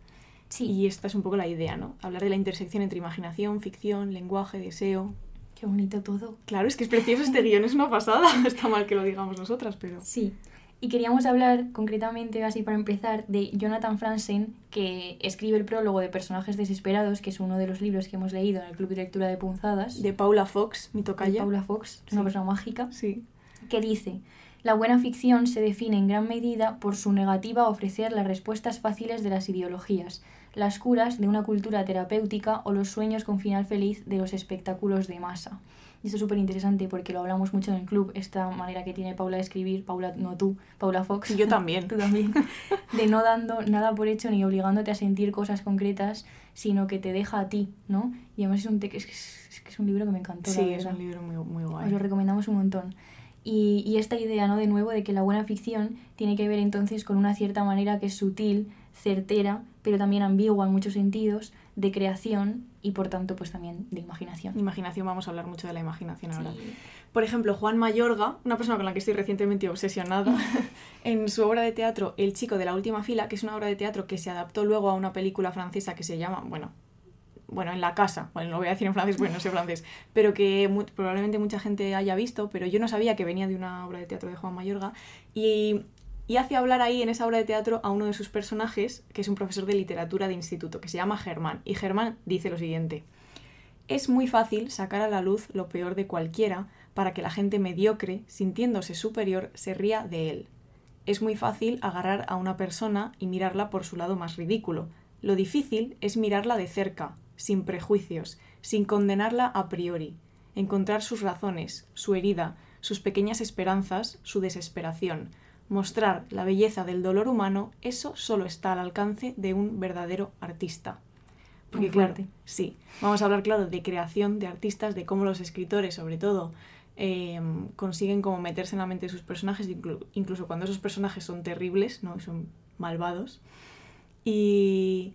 Sí. 0.49 0.65
Y 0.65 0.87
esta 0.87 1.07
es 1.07 1.15
un 1.15 1.21
poco 1.21 1.37
la 1.37 1.47
idea, 1.47 1.77
¿no? 1.77 1.95
Hablar 2.01 2.21
de 2.21 2.29
la 2.29 2.35
intersección 2.35 2.83
entre 2.83 2.97
imaginación, 2.97 3.61
ficción, 3.61 4.13
lenguaje, 4.13 4.59
deseo. 4.59 5.13
Qué 5.59 5.65
bonito 5.65 6.01
todo. 6.01 6.37
Claro, 6.45 6.67
es 6.67 6.75
que 6.75 6.83
es 6.83 6.89
precioso 6.89 7.23
este 7.23 7.41
guion, 7.43 7.63
es 7.63 7.73
una 7.73 7.89
pasada. 7.89 8.27
Está 8.45 8.67
mal 8.67 8.85
que 8.85 8.95
lo 8.95 9.03
digamos 9.03 9.39
nosotras, 9.39 9.77
pero... 9.77 10.01
Sí. 10.03 10.33
Y 10.81 10.89
queríamos 10.89 11.25
hablar 11.25 11.71
concretamente, 11.71 12.43
así 12.43 12.61
para 12.61 12.75
empezar, 12.75 13.25
de 13.27 13.49
Jonathan 13.51 13.97
Franzen, 13.97 14.53
que 14.69 15.17
escribe 15.21 15.57
el 15.57 15.65
prólogo 15.65 15.99
de 15.99 16.09
Personajes 16.09 16.57
Desesperados, 16.57 17.21
que 17.21 17.29
es 17.29 17.39
uno 17.39 17.57
de 17.57 17.65
los 17.65 17.81
libros 17.81 18.07
que 18.07 18.17
hemos 18.17 18.33
leído 18.33 18.61
en 18.61 18.67
el 18.69 18.75
Club 18.75 18.89
de 18.89 18.97
Lectura 18.97 19.27
de 19.27 19.37
Punzadas, 19.37 20.01
De 20.01 20.13
Paula 20.13 20.45
Fox, 20.45 20.89
mi 20.93 21.01
de 21.01 21.05
tocaya. 21.05 21.39
Paula 21.41 21.63
Fox, 21.63 22.03
una 22.11 22.23
persona 22.23 22.45
mágica, 22.45 22.91
Sí. 22.91 23.23
que 23.69 23.81
dice, 23.81 24.19
la 24.63 24.73
buena 24.73 24.99
ficción 24.99 25.47
se 25.47 25.61
define 25.61 25.97
en 25.97 26.07
gran 26.07 26.27
medida 26.27 26.77
por 26.79 26.95
su 26.95 27.13
negativa 27.13 27.63
a 27.63 27.69
ofrecer 27.69 28.11
las 28.11 28.27
respuestas 28.27 28.79
fáciles 28.79 29.23
de 29.23 29.29
las 29.29 29.47
ideologías, 29.49 30.23
las 30.53 30.77
curas 30.77 31.19
de 31.19 31.27
una 31.27 31.43
cultura 31.43 31.83
terapéutica 31.85 32.61
o 32.63 32.73
los 32.73 32.89
sueños 32.89 33.23
con 33.23 33.39
final 33.39 33.65
feliz 33.65 34.05
de 34.05 34.17
los 34.17 34.33
espectáculos 34.33 35.07
de 35.07 35.19
masa. 35.19 35.59
Y 36.05 36.09
esto 36.09 36.17
es 36.17 36.21
súper 36.21 36.37
interesante 36.37 36.87
porque 36.87 37.13
lo 37.13 37.19
hablamos 37.21 37.51
mucho 37.51 37.71
en 37.71 37.77
el 37.79 37.85
club, 37.87 38.11
esta 38.13 38.47
manera 38.51 38.83
que 38.83 38.93
tiene 38.93 39.15
Paula 39.15 39.37
de 39.37 39.41
escribir, 39.41 39.83
Paula, 39.83 40.13
no 40.15 40.37
tú, 40.37 40.55
Paula 40.77 41.03
Fox. 41.03 41.31
Y 41.31 41.35
yo 41.35 41.47
también. 41.47 41.87
tú 41.87 41.97
también. 41.97 42.31
De 42.95 43.07
no 43.07 43.23
dando 43.23 43.63
nada 43.63 43.95
por 43.95 44.07
hecho 44.07 44.29
ni 44.29 44.43
obligándote 44.45 44.91
a 44.91 44.95
sentir 44.95 45.31
cosas 45.31 45.63
concretas, 45.63 46.27
sino 46.53 46.85
que 46.85 46.99
te 46.99 47.11
deja 47.11 47.39
a 47.39 47.49
ti, 47.49 47.69
¿no? 47.87 48.13
Y 48.37 48.43
además 48.43 48.59
es 48.59 48.67
un, 48.67 48.79
te- 48.79 48.95
es, 48.95 49.05
es- 49.05 49.47
es 49.49 49.63
es 49.67 49.79
un 49.79 49.87
libro 49.87 50.05
que 50.05 50.11
me 50.11 50.19
encantó, 50.19 50.51
la 50.51 50.55
Sí, 50.55 50.61
es 50.73 50.83
verdad. 50.85 50.93
un 50.93 50.99
libro 50.99 51.21
muy, 51.23 51.35
muy 51.37 51.63
Os 51.63 51.71
lo 51.71 51.77
guay. 51.77 51.91
recomendamos 51.97 52.47
un 52.47 52.55
montón. 52.57 52.93
Y, 53.43 53.83
y 53.87 53.97
esta 53.97 54.15
idea, 54.15 54.47
¿no? 54.47 54.57
De 54.57 54.67
nuevo, 54.67 54.91
de 54.91 55.03
que 55.03 55.11
la 55.11 55.23
buena 55.23 55.43
ficción 55.45 55.95
tiene 56.15 56.35
que 56.35 56.47
ver 56.47 56.59
entonces 56.59 57.03
con 57.03 57.17
una 57.17 57.33
cierta 57.33 57.63
manera 57.63 57.99
que 57.99 58.05
es 58.05 58.13
sutil, 58.15 58.67
certera, 58.93 59.63
pero 59.81 59.97
también 59.97 60.21
ambigua 60.21 60.67
en 60.67 60.71
muchos 60.71 60.93
sentidos, 60.93 61.51
de 61.75 61.91
creación 61.91 62.67
y 62.81 62.91
por 62.91 63.09
tanto 63.09 63.35
pues 63.35 63.51
también 63.51 63.87
de 63.91 64.01
imaginación. 64.01 64.57
Imaginación, 64.57 65.05
vamos 65.05 65.27
a 65.27 65.31
hablar 65.31 65.47
mucho 65.47 65.67
de 65.67 65.73
la 65.73 65.79
imaginación 65.79 66.31
ahora. 66.31 66.51
Sí. 66.53 66.73
Por 67.11 67.23
ejemplo, 67.23 67.53
Juan 67.53 67.77
Mayorga, 67.77 68.37
una 68.43 68.57
persona 68.57 68.75
con 68.75 68.85
la 68.85 68.93
que 68.93 68.99
estoy 68.99 69.13
recientemente 69.13 69.69
obsesionada, 69.69 70.37
en 71.03 71.29
su 71.29 71.47
obra 71.47 71.61
de 71.61 71.71
teatro 71.71 72.13
El 72.17 72.33
chico 72.33 72.57
de 72.57 72.65
la 72.65 72.73
última 72.73 73.03
fila, 73.03 73.29
que 73.29 73.35
es 73.35 73.43
una 73.43 73.55
obra 73.55 73.67
de 73.67 73.75
teatro 73.75 74.05
que 74.05 74.17
se 74.17 74.29
adaptó 74.29 74.65
luego 74.65 74.89
a 74.89 74.93
una 74.93 75.13
película 75.13 75.51
francesa 75.51 75.95
que 75.95 76.03
se 76.03 76.17
llama, 76.17 76.43
bueno, 76.45 76.71
bueno, 77.47 77.71
en 77.71 77.79
la 77.79 77.93
casa, 77.95 78.31
bueno, 78.33 78.49
no 78.49 78.57
voy 78.57 78.67
a 78.67 78.71
decir 78.71 78.87
en 78.87 78.93
francés 78.93 79.17
porque 79.17 79.31
no 79.31 79.39
sé 79.39 79.49
francés, 79.49 79.83
pero 80.13 80.33
que 80.33 80.69
probablemente 80.95 81.39
mucha 81.39 81.59
gente 81.59 81.95
haya 81.95 82.15
visto, 82.15 82.49
pero 82.49 82.65
yo 82.65 82.79
no 82.79 82.87
sabía 82.87 83.15
que 83.15 83.23
venía 83.23 83.47
de 83.47 83.55
una 83.55 83.87
obra 83.87 83.99
de 83.99 84.05
teatro 84.07 84.29
de 84.29 84.35
Juan 84.35 84.53
Mayorga 84.53 84.93
y, 85.33 85.83
y 86.27 86.37
hace 86.37 86.55
hablar 86.55 86.81
ahí 86.81 87.01
en 87.01 87.09
esa 87.09 87.25
obra 87.25 87.37
de 87.37 87.45
teatro 87.45 87.81
a 87.83 87.91
uno 87.91 88.05
de 88.05 88.13
sus 88.13 88.29
personajes, 88.29 89.03
que 89.13 89.21
es 89.21 89.27
un 89.27 89.35
profesor 89.35 89.65
de 89.65 89.73
literatura 89.73 90.27
de 90.27 90.33
instituto, 90.33 90.81
que 90.81 90.89
se 90.89 90.97
llama 90.97 91.17
Germán, 91.17 91.61
y 91.65 91.75
Germán 91.75 92.17
dice 92.25 92.49
lo 92.49 92.57
siguiente. 92.57 93.03
Es 93.87 94.09
muy 94.09 94.27
fácil 94.27 94.71
sacar 94.71 95.01
a 95.01 95.09
la 95.09 95.21
luz 95.21 95.47
lo 95.53 95.69
peor 95.69 95.93
de 95.93 96.07
cualquiera 96.07 96.67
para 96.95 97.13
que 97.13 97.21
la 97.21 97.29
gente 97.29 97.59
mediocre, 97.59 98.23
sintiéndose 98.25 98.95
superior, 98.95 99.51
se 99.53 99.75
ría 99.75 100.07
de 100.07 100.31
él. 100.31 100.47
Es 101.05 101.21
muy 101.21 101.35
fácil 101.35 101.77
agarrar 101.83 102.25
a 102.27 102.35
una 102.35 102.57
persona 102.57 103.11
y 103.19 103.27
mirarla 103.27 103.69
por 103.69 103.85
su 103.85 103.95
lado 103.95 104.15
más 104.15 104.37
ridículo. 104.37 104.89
Lo 105.21 105.35
difícil 105.35 105.97
es 106.01 106.17
mirarla 106.17 106.57
de 106.57 106.65
cerca, 106.65 107.15
sin 107.35 107.63
prejuicios, 107.63 108.39
sin 108.61 108.85
condenarla 108.85 109.45
a 109.45 109.69
priori, 109.69 110.15
encontrar 110.55 111.03
sus 111.03 111.21
razones, 111.21 111.87
su 111.93 112.15
herida, 112.15 112.57
sus 112.81 112.99
pequeñas 112.99 113.41
esperanzas, 113.41 114.19
su 114.23 114.39
desesperación. 114.39 115.29
Mostrar 115.67 116.25
la 116.29 116.43
belleza 116.45 116.83
del 116.83 117.01
dolor 117.01 117.27
humano, 117.27 117.71
eso 117.81 118.15
solo 118.15 118.45
está 118.45 118.73
al 118.73 118.79
alcance 118.79 119.33
de 119.37 119.53
un 119.53 119.79
verdadero 119.79 120.31
artista. 120.39 120.99
Porque 121.71 121.89
claro, 121.89 122.13
sí, 122.45 122.77
vamos 123.01 123.21
a 123.21 123.25
hablar 123.25 123.43
claro 123.43 123.65
de 123.65 123.81
creación 123.83 124.39
de 124.39 124.47
artistas, 124.47 124.95
de 124.95 125.05
cómo 125.05 125.25
los 125.25 125.39
escritores, 125.41 125.95
sobre 125.95 126.17
todo, 126.17 126.53
eh, 126.95 127.41
consiguen 127.75 128.21
como 128.21 128.39
meterse 128.39 128.75
en 128.75 128.79
la 128.79 128.85
mente 128.85 129.07
de 129.07 129.11
sus 129.11 129.21
personajes, 129.23 129.67
inclu- 129.69 130.05
incluso 130.13 130.47
cuando 130.47 130.65
esos 130.65 130.77
personajes 130.77 131.23
son 131.23 131.43
terribles, 131.43 132.03
¿no? 132.03 132.15
Y 132.15 132.21
son 132.21 132.47
malvados. 132.77 133.41
Y, 134.23 135.13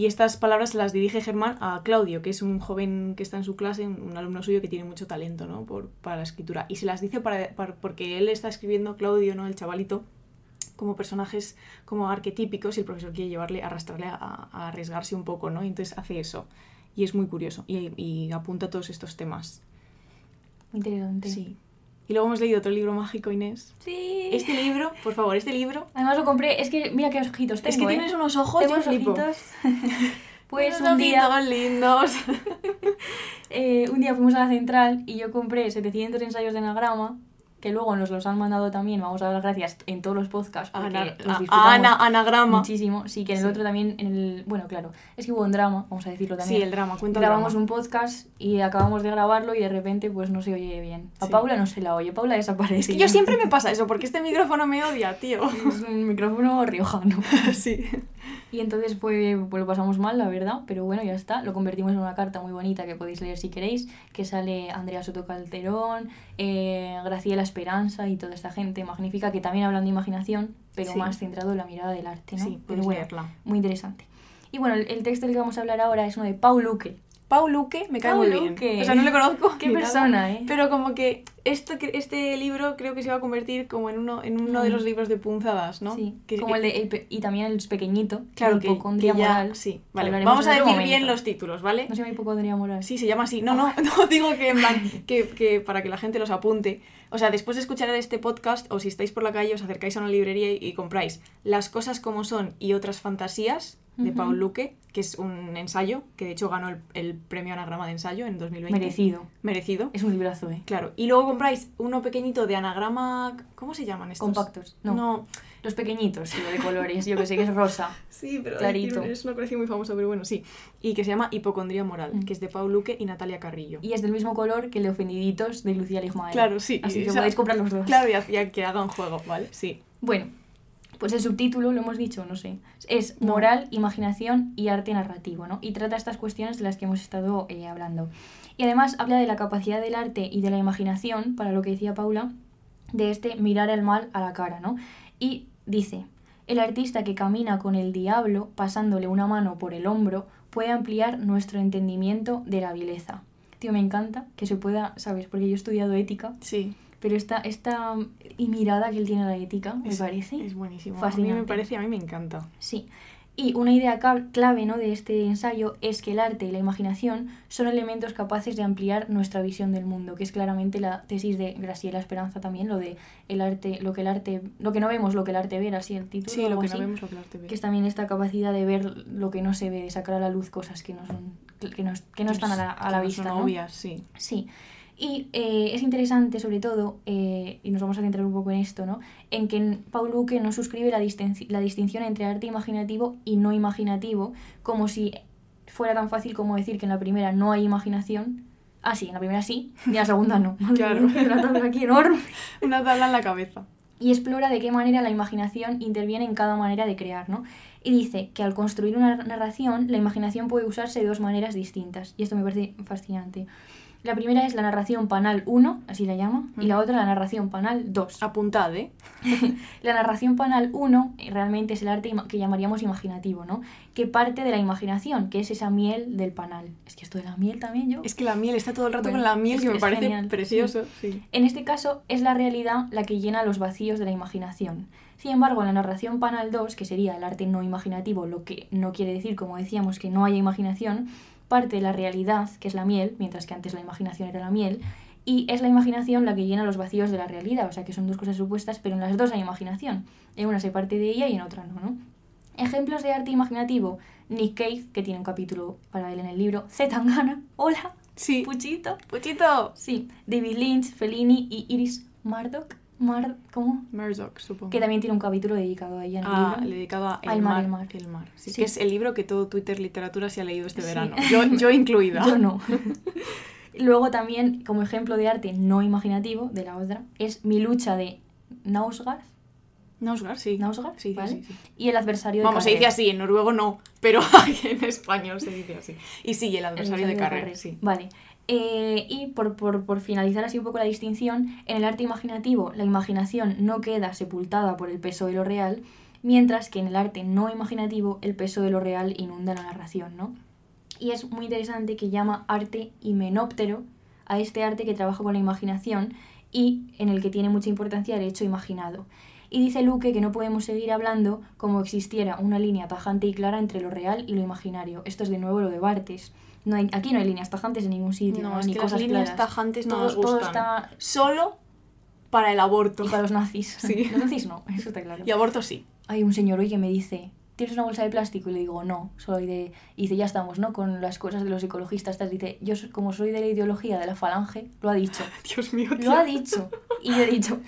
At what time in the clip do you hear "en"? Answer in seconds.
3.36-3.44, 39.86-40.02, 43.32-43.38, 43.98-44.06, 61.92-61.98, 71.52-71.58, 83.88-83.98, 84.24-84.40, 94.48-94.58, 108.26-108.38, 188.50-188.58, 189.30-189.48, 196.84-196.90, 199.06-199.14, 199.90-199.94, 203.06-203.12, 206.26-206.34, 231.32-231.44, 235.60-235.66, 248.94-249.00, 250.36-250.46, 251.34-251.42, 256.20-256.26, 266.20-266.26, 283.10-283.18, 284.64-284.82, 291.66-291.76, 296.80-296.88, 306.98-307.08, 317.84-317.90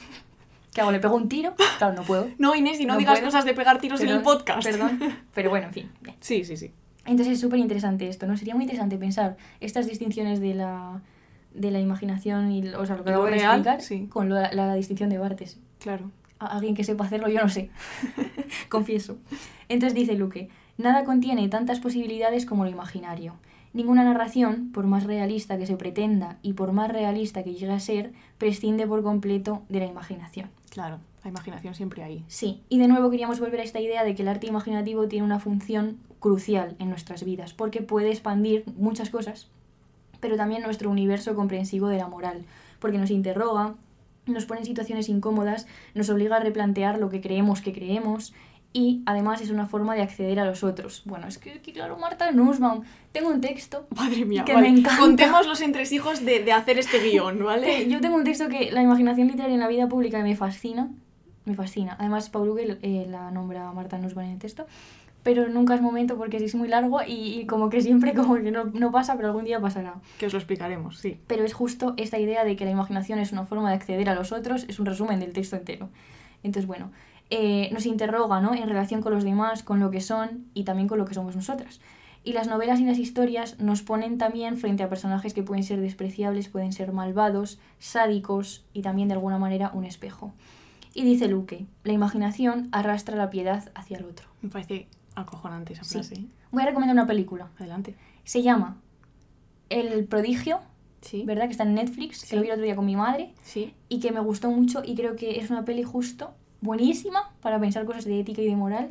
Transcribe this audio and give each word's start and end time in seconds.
¿qué 0.75 0.81
hago? 0.83 0.93
¿Le 0.93 0.99
pego 1.01 1.17
un 1.17 1.29
tiro? 1.29 1.55
Claro, 1.79 1.95
no 1.95 2.03
puedo. 2.03 2.29
No, 2.39 2.55
Inés, 2.55 2.79
y 2.81 2.85
no, 2.87 2.93
No 2.95 2.99
digas 3.01 3.15
puedo. 3.19 3.27
cosas 3.29 3.45
de 3.45 3.55
pegar 3.55 3.81
tiros 3.81 4.01
en 4.01 4.09
el 4.09 4.17
Perdón, 4.19 4.39
podcast. 4.39 4.63
Perdón. 4.69 5.01
Pero 5.35 5.51
bueno, 5.51 5.69
en 5.69 5.73
fin. 5.73 5.93
bien. 6.03 6.17
Sí, 6.21 6.45
sí, 6.45 6.57
sí. 6.57 6.73
Entonces 7.05 7.35
es 7.35 7.41
súper 7.41 7.59
interesante 7.59 8.09
esto, 8.09 8.27
¿no? 8.27 8.37
Sería 8.37 8.55
muy 8.55 8.65
interesante 8.65 8.97
pensar 8.99 9.37
estas 9.61 9.87
distinciones 9.89 10.41
de 10.41 10.55
la, 10.55 11.01
de 11.55 11.71
la 11.71 11.81
imaginación 11.81 12.51
y, 12.53 12.69
o 12.69 12.87
sea, 12.87 12.97
lo 12.97 13.05
que 13.05 13.11
acabo 13.11 13.27
de 13.27 13.37
explicar 13.37 13.81
sí. 13.81 14.07
con 14.09 14.29
lo- 14.29 14.37
la, 14.41 14.75
distinción 14.75 15.11
de 15.11 15.19
Bartes. 15.19 15.59
Claro. 15.81 16.11
A- 16.39 16.47
alguien 16.47 16.75
que 16.75 16.85
sepa 16.85 17.05
hacerlo, 17.05 17.29
yo 17.29 17.41
no 17.43 17.49
sé. 17.49 17.71
Confieso. 18.69 19.19
Entonces 19.69 19.95
dice 19.95 20.15
Luque, 20.15 20.49
nada 20.79 21.05
contiene 21.05 21.49
tantas 21.49 21.81
posibilidades 21.81 22.47
como 22.47 22.65
lo 22.65 22.71
imaginario. 22.71 23.35
Ninguna 23.73 24.05
narración, 24.05 24.71
por 24.73 24.87
más 24.87 25.05
realista 25.05 25.57
que 25.57 25.67
se 25.67 25.77
pretenda 25.77 26.37
y 26.43 26.53
por 26.53 26.73
más 26.73 26.91
realista 26.91 27.43
que 27.43 27.55
llegue 27.55 27.73
a 27.73 27.81
ser, 27.81 28.13
prescinde 28.39 28.87
por 28.87 29.03
completo 29.03 29.63
de 29.71 29.79
la 29.81 29.87
imaginación. 29.87 30.51
Claro. 30.71 30.99
La 31.25 31.31
imaginación 31.31 31.75
siempre 31.75 32.03
ahí. 32.03 32.25
Sí, 32.29 32.61
y 32.69 32.79
de 32.79 32.89
nuevo 32.89 33.09
queríamos 33.09 33.41
volver 33.41 33.61
a 33.61 33.63
esta 33.63 33.81
idea 33.81 34.05
de 34.05 34.15
que 34.15 34.23
el 34.23 34.29
arte 34.29 34.47
imaginativo 34.47 35.09
tiene 35.09 35.25
una 35.25 35.39
función 35.39 35.97
crucial 36.23 36.77
en 36.79 36.89
nuestras 36.89 37.25
vidas, 37.25 37.53
porque 37.53 37.83
puede 37.83 38.11
expandir 38.11 38.65
muchas 38.77 39.11
cosas, 39.11 39.49
pero 40.21 40.37
también 40.37 40.63
nuestro 40.63 40.89
universo 40.89 41.35
comprensivo 41.35 41.89
de 41.89 41.99
la 41.99 42.07
moral, 42.07 42.45
porque 42.79 42.97
nos 42.97 43.11
interroga, 43.11 43.75
nos 44.27 44.47
pone 44.47 44.61
en 44.61 44.67
situaciones 44.67 45.09
incómodas, 45.09 45.67
nos 45.95 46.09
obliga 46.09 46.37
a 46.37 46.41
replantear 46.41 46.99
lo 46.99 47.11
que 47.11 47.21
creemos 47.21 47.61
que 47.61 47.73
creemos 47.73 48.33
y 48.73 49.03
además 49.05 49.43
es 49.43 49.51
una 49.51 49.67
forma 49.67 49.95
de 49.97 50.03
acceder 50.03 50.39
a 50.39 50.45
los 50.45 50.63
otros. 50.65 51.03
Bueno, 51.05 51.27
es 51.27 51.39
que, 51.39 51.61
que 51.61 51.73
claro, 51.73 51.99
Marta 51.99 52.31
Nussbaum, 52.31 52.85
tengo 53.11 53.29
un 53.29 53.41
texto 53.41 53.87
Madre 53.97 54.25
mía, 54.25 54.45
Que 54.45 54.55
vale. 54.55 54.71
me 54.71 54.79
encanta. 54.79 55.01
Contemos 55.01 55.47
los 55.47 55.61
entresijos 55.61 56.25
de, 56.25 56.43
de 56.43 56.53
hacer 56.53 56.79
este 56.79 57.01
guion, 57.01 57.45
¿vale? 57.45 57.89
yo 57.89 58.01
tengo 58.01 58.15
un 58.15 58.25
texto 58.25 58.49
que 58.49 58.71
la 58.71 58.81
imaginación 58.81 59.27
literaria 59.27 59.55
en 59.55 59.61
la 59.61 59.69
vida 59.69 59.89
pública 59.89 60.23
me 60.23 60.37
fascina. 60.37 60.89
Me 61.45 61.55
fascina. 61.57 61.97
Además, 61.99 62.31
Paul 62.31 62.51
Huguel 62.51 62.79
eh, 62.83 63.07
la 63.11 63.33
nombra 63.33 63.73
Marta 63.73 63.99
Nussbaum 63.99 64.27
en 64.29 64.33
el 64.35 64.39
texto. 64.39 64.67
Pero 65.23 65.49
nunca 65.49 65.75
es 65.75 65.81
momento 65.81 66.17
porque 66.17 66.39
es 66.39 66.55
muy 66.55 66.69
largo 66.69 67.01
y, 67.07 67.41
y 67.41 67.47
como 67.47 67.71
que 67.71 67.81
siempre 67.81 68.13
como 68.15 68.35
que 68.35 68.51
no, 68.51 68.65
no 68.65 68.91
pasa, 68.91 69.17
pero 69.17 69.29
algún 69.29 69.45
día 69.45 69.61
pasará. 69.61 69.95
Que 70.19 70.27
os 70.27 70.33
lo 70.33 70.39
explicaremos, 70.39 70.99
sí. 70.99 71.21
Pero 71.27 71.45
es 71.45 71.55
justo 71.55 71.95
esta 71.97 72.19
idea 72.19 72.45
de 72.45 72.57
que 72.57 72.65
la 72.65 72.71
imaginación 72.71 73.19
es 73.19 73.33
una 73.33 73.47
forma 73.47 73.71
de 73.71 73.77
acceder 73.77 74.09
a 74.09 74.15
los 74.15 74.33
otros, 74.33 74.65
es 74.69 74.79
un 74.79 74.87
resumen 74.87 75.21
del 75.21 75.33
texto 75.33 75.57
entero. 75.57 75.89
Entonces, 76.43 76.67
bueno, 76.67 76.91
eh, 77.31 77.71
nos 77.73 77.87
interroga 77.87 78.41
¿no? 78.41 78.55
en 78.55 78.69
relación 78.69 79.01
con 79.01 79.15
los 79.15 79.25
demás, 79.25 79.63
con 79.63 79.81
lo 79.81 79.91
que 79.91 80.01
son 80.01 80.47
y 80.55 80.65
también 80.65 80.89
con 80.89 80.99
lo 80.99 81.07
que 81.07 81.15
somos 81.15 81.35
nosotras. 81.35 81.81
Y 82.25 82.35
las 82.35 82.47
novelas 82.47 82.79
y 82.79 82.85
las 82.85 82.99
historias 82.99 83.59
nos 83.59 83.83
ponen 83.83 84.19
también 84.19 84.57
frente 84.57 84.83
a 84.83 84.89
personajes 84.89 85.35
que 85.35 85.43
pueden 85.43 85.65
ser 85.65 85.81
despreciables, 85.81 86.49
pueden 86.49 86.73
ser 86.73 86.93
malvados, 86.93 87.59
sádicos 87.79 88.65
y 88.73 88.83
también 88.83 89.09
de 89.09 89.15
alguna 89.15 89.39
manera 89.39 89.71
un 89.75 89.85
espejo. 89.85 90.33
Y 90.95 91.05
dice 91.05 91.27
Luque, 91.27 91.67
la 91.85 91.95
imaginación 91.95 92.69
arrastra 92.71 93.17
la 93.17 93.31
piedad 93.31 93.71
hacia 93.75 93.97
el 93.97 94.05
otro. 94.05 94.29
Me 94.43 94.51
parece 94.51 94.87
acojonante 95.15 95.73
esa 95.75 95.85
Sí. 95.85 95.95
frase. 95.95 96.15
¿eh? 96.15 96.25
Voy 96.51 96.63
a 96.63 96.67
recomendar 96.67 96.95
una 96.95 97.07
película. 97.07 97.51
Adelante. 97.59 97.95
Se 98.25 98.43
llama 98.43 98.77
El 99.69 100.05
prodigio, 100.05 100.61
Sí. 101.01 101.25
¿verdad? 101.27 101.47
Que 101.47 101.53
está 101.53 101.65
en 101.65 101.75
Netflix, 101.75 102.21
que 102.21 102.27
Sí. 102.29 102.37
lo 102.37 102.43
vi 102.43 102.49
el 102.49 102.53
otro 102.55 102.65
día 102.65 102.77
con 102.77 102.85
mi 102.87 102.95
madre 102.97 103.33
Sí. 103.43 103.75
y 103.89 104.01
que 104.01 104.13
me 104.13 104.21
gustó 104.21 104.51
mucho 104.51 104.83
y 104.85 104.95
creo 104.95 105.17
que 105.17 105.41
es 105.41 105.51
una 105.51 105.65
peli 105.65 105.83
justo, 105.83 106.33
buenísima 106.61 107.33
para 107.41 107.59
pensar 107.59 107.85
cosas 107.85 108.05
de 108.05 108.21
ética 108.21 108.43
y 108.43 108.47
de 108.47 108.55
moral 108.57 108.91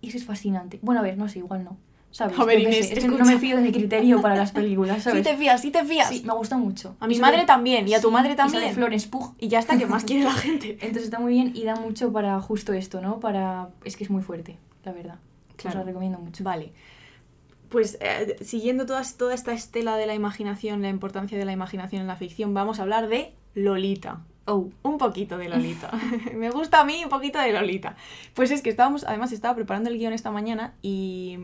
y 0.00 0.08
eso 0.08 0.16
es 0.16 0.24
fascinante. 0.24 0.78
Bueno, 0.82 1.00
a 1.00 1.04
ver, 1.04 1.18
no 1.18 1.28
sé, 1.28 1.40
igual 1.40 1.64
no. 1.64 1.76
¿Sabes? 2.10 2.38
A 2.38 2.44
ver, 2.44 2.60
Inés, 2.60 2.90
es 2.92 2.98
que 3.00 3.08
no 3.08 3.24
me 3.24 3.38
fío 3.38 3.56
de 3.56 3.62
mi 3.62 3.72
criterio 3.72 4.20
para 4.20 4.36
las 4.36 4.52
películas, 4.52 4.96
Sí 5.02 5.02
¿sabes? 5.04 5.22
te 5.24 5.34
fías, 5.36 5.60
sí 5.62 5.70
te 5.70 5.82
fías. 5.84 6.08
Sí, 6.10 6.22
me 6.26 6.34
gusta 6.34 6.58
mucho. 6.58 6.94
A 7.00 7.06
mi 7.06 7.16
Y 7.16 7.20
madre 7.20 7.44
también, 7.46 7.88
y 7.88 7.94
a 7.94 8.00
tu 8.02 8.08
Sí, 8.08 8.12
madre 8.12 8.34
y 8.34 8.36
sale 8.36 8.50
también. 8.52 8.74
Florence 8.74 9.08
Pugh. 9.08 9.34
Y 9.38 9.48
ya 9.48 9.58
está, 9.58 9.78
que 9.78 9.86
más 9.86 10.04
quiere 10.04 10.24
la 10.24 10.32
gente. 10.34 10.72
Entonces 10.82 11.04
está 11.04 11.18
muy 11.20 11.32
bien 11.32 11.52
y 11.54 11.64
da 11.64 11.74
mucho 11.76 12.12
para 12.12 12.38
justo 12.40 12.72
esto, 12.74 13.00
¿no? 13.00 13.18
Para... 13.18 13.70
Es 13.84 13.96
que 13.96 14.04
es 14.04 14.10
muy 14.10 14.22
fuerte, 14.22 14.58
la 14.84 14.92
verdad. 14.92 15.18
Os 15.52 15.56
Claro. 15.62 15.80
la 15.80 15.84
recomiendo 15.84 16.18
mucho. 16.18 16.42
Vale. 16.44 16.72
Pues 17.68 17.96
eh, 18.00 18.36
siguiendo 18.42 18.84
todas, 18.84 19.16
toda 19.16 19.34
esta 19.34 19.52
estela 19.52 19.96
de 19.96 20.06
la 20.06 20.14
imaginación, 20.14 20.82
la 20.82 20.90
importancia 20.90 21.38
de 21.38 21.44
la 21.44 21.52
imaginación 21.52 22.02
en 22.02 22.08
la 22.08 22.16
ficción, 22.16 22.52
vamos 22.52 22.78
a 22.78 22.82
hablar 22.82 23.08
de 23.08 23.32
Lolita. 23.54 24.20
Oh, 24.44 24.70
Un 24.82 24.98
poquito 24.98 25.38
de 25.38 25.48
Lolita. 25.48 25.90
Me 26.34 26.50
gusta 26.50 26.80
a 26.80 26.84
mí 26.84 27.00
un 27.04 27.08
poquito 27.08 27.38
de 27.38 27.52
Lolita. 27.52 27.96
Pues 28.34 28.50
es 28.50 28.60
que 28.60 28.70
estábamos, 28.70 29.04
además 29.04 29.32
estaba 29.32 29.54
preparando 29.54 29.88
el 29.88 29.98
guion 29.98 30.12
esta 30.12 30.30
mañana 30.30 30.74
y 30.82 31.38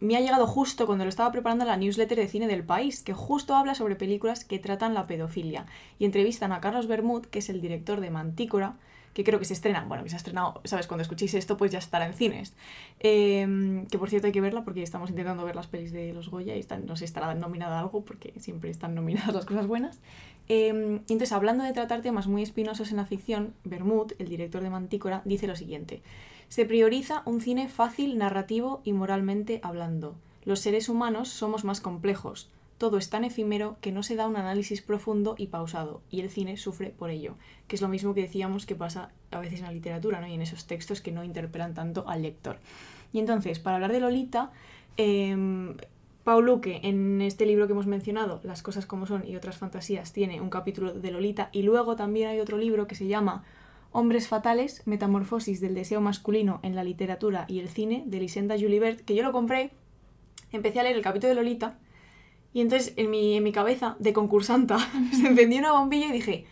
me 0.00 0.16
ha 0.16 0.20
llegado 0.20 0.46
justo 0.46 0.84
cuando 0.86 1.04
lo 1.04 1.08
estaba 1.08 1.32
preparando 1.32 1.64
la 1.64 1.76
newsletter 1.76 2.18
de 2.18 2.28
cine 2.28 2.46
del 2.48 2.62
país, 2.64 3.02
que 3.02 3.14
justo 3.14 3.54
habla 3.56 3.74
sobre 3.74 3.96
películas 3.96 4.44
que 4.44 4.58
tratan 4.58 4.94
la 4.94 5.06
pedofilia. 5.06 5.66
Y 5.98 6.04
entrevistan 6.04 6.52
a 6.52 6.60
Carlos 6.60 6.88
Bermud, 6.88 7.24
que 7.26 7.38
es 7.38 7.48
el 7.48 7.60
director 7.60 8.00
de 8.00 8.10
Mantícora, 8.10 8.74
que 9.14 9.24
creo 9.24 9.38
que 9.38 9.44
se 9.44 9.54
estrena, 9.54 9.84
bueno, 9.84 10.02
que 10.04 10.10
se 10.10 10.16
ha 10.16 10.18
estrenado, 10.18 10.60
sabes, 10.64 10.86
cuando 10.86 11.02
escuchéis 11.02 11.34
esto, 11.34 11.56
pues 11.56 11.70
ya 11.70 11.78
estará 11.78 12.06
en 12.06 12.14
cines. 12.14 12.54
Eh, 13.00 13.84
que 13.90 13.98
por 13.98 14.08
cierto 14.10 14.26
hay 14.26 14.32
que 14.32 14.40
verla 14.40 14.64
porque 14.64 14.82
estamos 14.82 15.10
intentando 15.10 15.44
ver 15.44 15.56
las 15.56 15.66
pelis 15.66 15.92
de 15.92 16.12
los 16.12 16.30
Goya 16.30 16.56
y 16.56 16.66
no 16.86 16.96
sé, 16.96 17.04
estará 17.04 17.34
nominada 17.34 17.78
algo 17.78 18.04
porque 18.04 18.32
siempre 18.38 18.70
están 18.70 18.94
nominadas 18.94 19.34
las 19.34 19.44
cosas 19.44 19.66
buenas. 19.66 20.00
Y 20.48 20.68
entonces, 20.68 21.32
hablando 21.32 21.64
de 21.64 21.72
tratar 21.72 22.02
temas 22.02 22.26
muy 22.26 22.42
espinosos 22.42 22.90
en 22.90 22.98
la 22.98 23.06
ficción, 23.06 23.54
Bermud, 23.64 24.12
el 24.18 24.28
director 24.28 24.62
de 24.62 24.70
Mantícora, 24.70 25.22
dice 25.24 25.46
lo 25.46 25.56
siguiente. 25.56 26.02
Se 26.48 26.66
prioriza 26.66 27.22
un 27.24 27.40
cine 27.40 27.68
fácil, 27.68 28.18
narrativo 28.18 28.82
y 28.84 28.92
moralmente 28.92 29.60
hablando. 29.62 30.14
Los 30.44 30.60
seres 30.60 30.90
humanos 30.90 31.28
somos 31.30 31.64
más 31.64 31.80
complejos. 31.80 32.50
Todo 32.82 32.98
es 32.98 33.10
tan 33.10 33.22
efímero 33.22 33.76
que 33.80 33.92
no 33.92 34.02
se 34.02 34.16
da 34.16 34.26
un 34.26 34.34
análisis 34.34 34.82
profundo 34.82 35.36
y 35.38 35.46
pausado, 35.46 36.02
y 36.10 36.18
el 36.18 36.30
cine 36.30 36.56
sufre 36.56 36.90
por 36.90 37.10
ello, 37.10 37.36
que 37.68 37.76
es 37.76 37.80
lo 37.80 37.86
mismo 37.86 38.12
que 38.12 38.22
decíamos 38.22 38.66
que 38.66 38.74
pasa 38.74 39.12
a 39.30 39.38
veces 39.38 39.60
en 39.60 39.66
la 39.66 39.72
literatura, 39.72 40.20
¿no? 40.20 40.26
y 40.26 40.34
en 40.34 40.42
esos 40.42 40.66
textos 40.66 41.00
que 41.00 41.12
no 41.12 41.22
interpelan 41.22 41.74
tanto 41.74 42.08
al 42.08 42.22
lector. 42.22 42.58
Y 43.12 43.20
entonces, 43.20 43.60
para 43.60 43.76
hablar 43.76 43.92
de 43.92 44.00
Lolita, 44.00 44.50
eh, 44.96 45.76
Paul 46.24 46.44
Luque, 46.44 46.80
en 46.82 47.22
este 47.22 47.46
libro 47.46 47.68
que 47.68 47.72
hemos 47.72 47.86
mencionado, 47.86 48.40
Las 48.42 48.64
cosas 48.64 48.84
como 48.84 49.06
son 49.06 49.28
y 49.28 49.36
otras 49.36 49.58
fantasías, 49.58 50.12
tiene 50.12 50.40
un 50.40 50.50
capítulo 50.50 50.92
de 50.92 51.12
Lolita 51.12 51.50
y 51.52 51.62
luego 51.62 51.94
también 51.94 52.30
hay 52.30 52.40
otro 52.40 52.58
libro 52.58 52.88
que 52.88 52.96
se 52.96 53.06
llama 53.06 53.44
Hombres 53.92 54.26
fatales, 54.26 54.84
metamorfosis 54.86 55.60
del 55.60 55.76
deseo 55.76 56.00
masculino 56.00 56.58
en 56.64 56.74
la 56.74 56.82
literatura 56.82 57.44
y 57.46 57.60
el 57.60 57.68
cine, 57.68 58.02
de 58.06 58.18
Lisenda 58.18 58.58
Julibert, 58.58 59.02
que 59.02 59.14
yo 59.14 59.22
lo 59.22 59.30
compré, 59.30 59.70
empecé 60.50 60.80
a 60.80 60.82
leer 60.82 60.96
el 60.96 61.02
capítulo 61.02 61.28
de 61.28 61.36
Lolita 61.36 61.78
y 62.54 62.60
entonces 62.60 62.94
en 62.96 63.10
mi, 63.10 63.36
en 63.36 63.42
mi 63.42 63.52
cabeza 63.52 63.96
de 63.98 64.12
concursanta 64.12 64.78
se 65.12 65.28
encendió 65.28 65.58
una 65.58 65.72
bombilla 65.72 66.06
y 66.06 66.12
dije, 66.12 66.46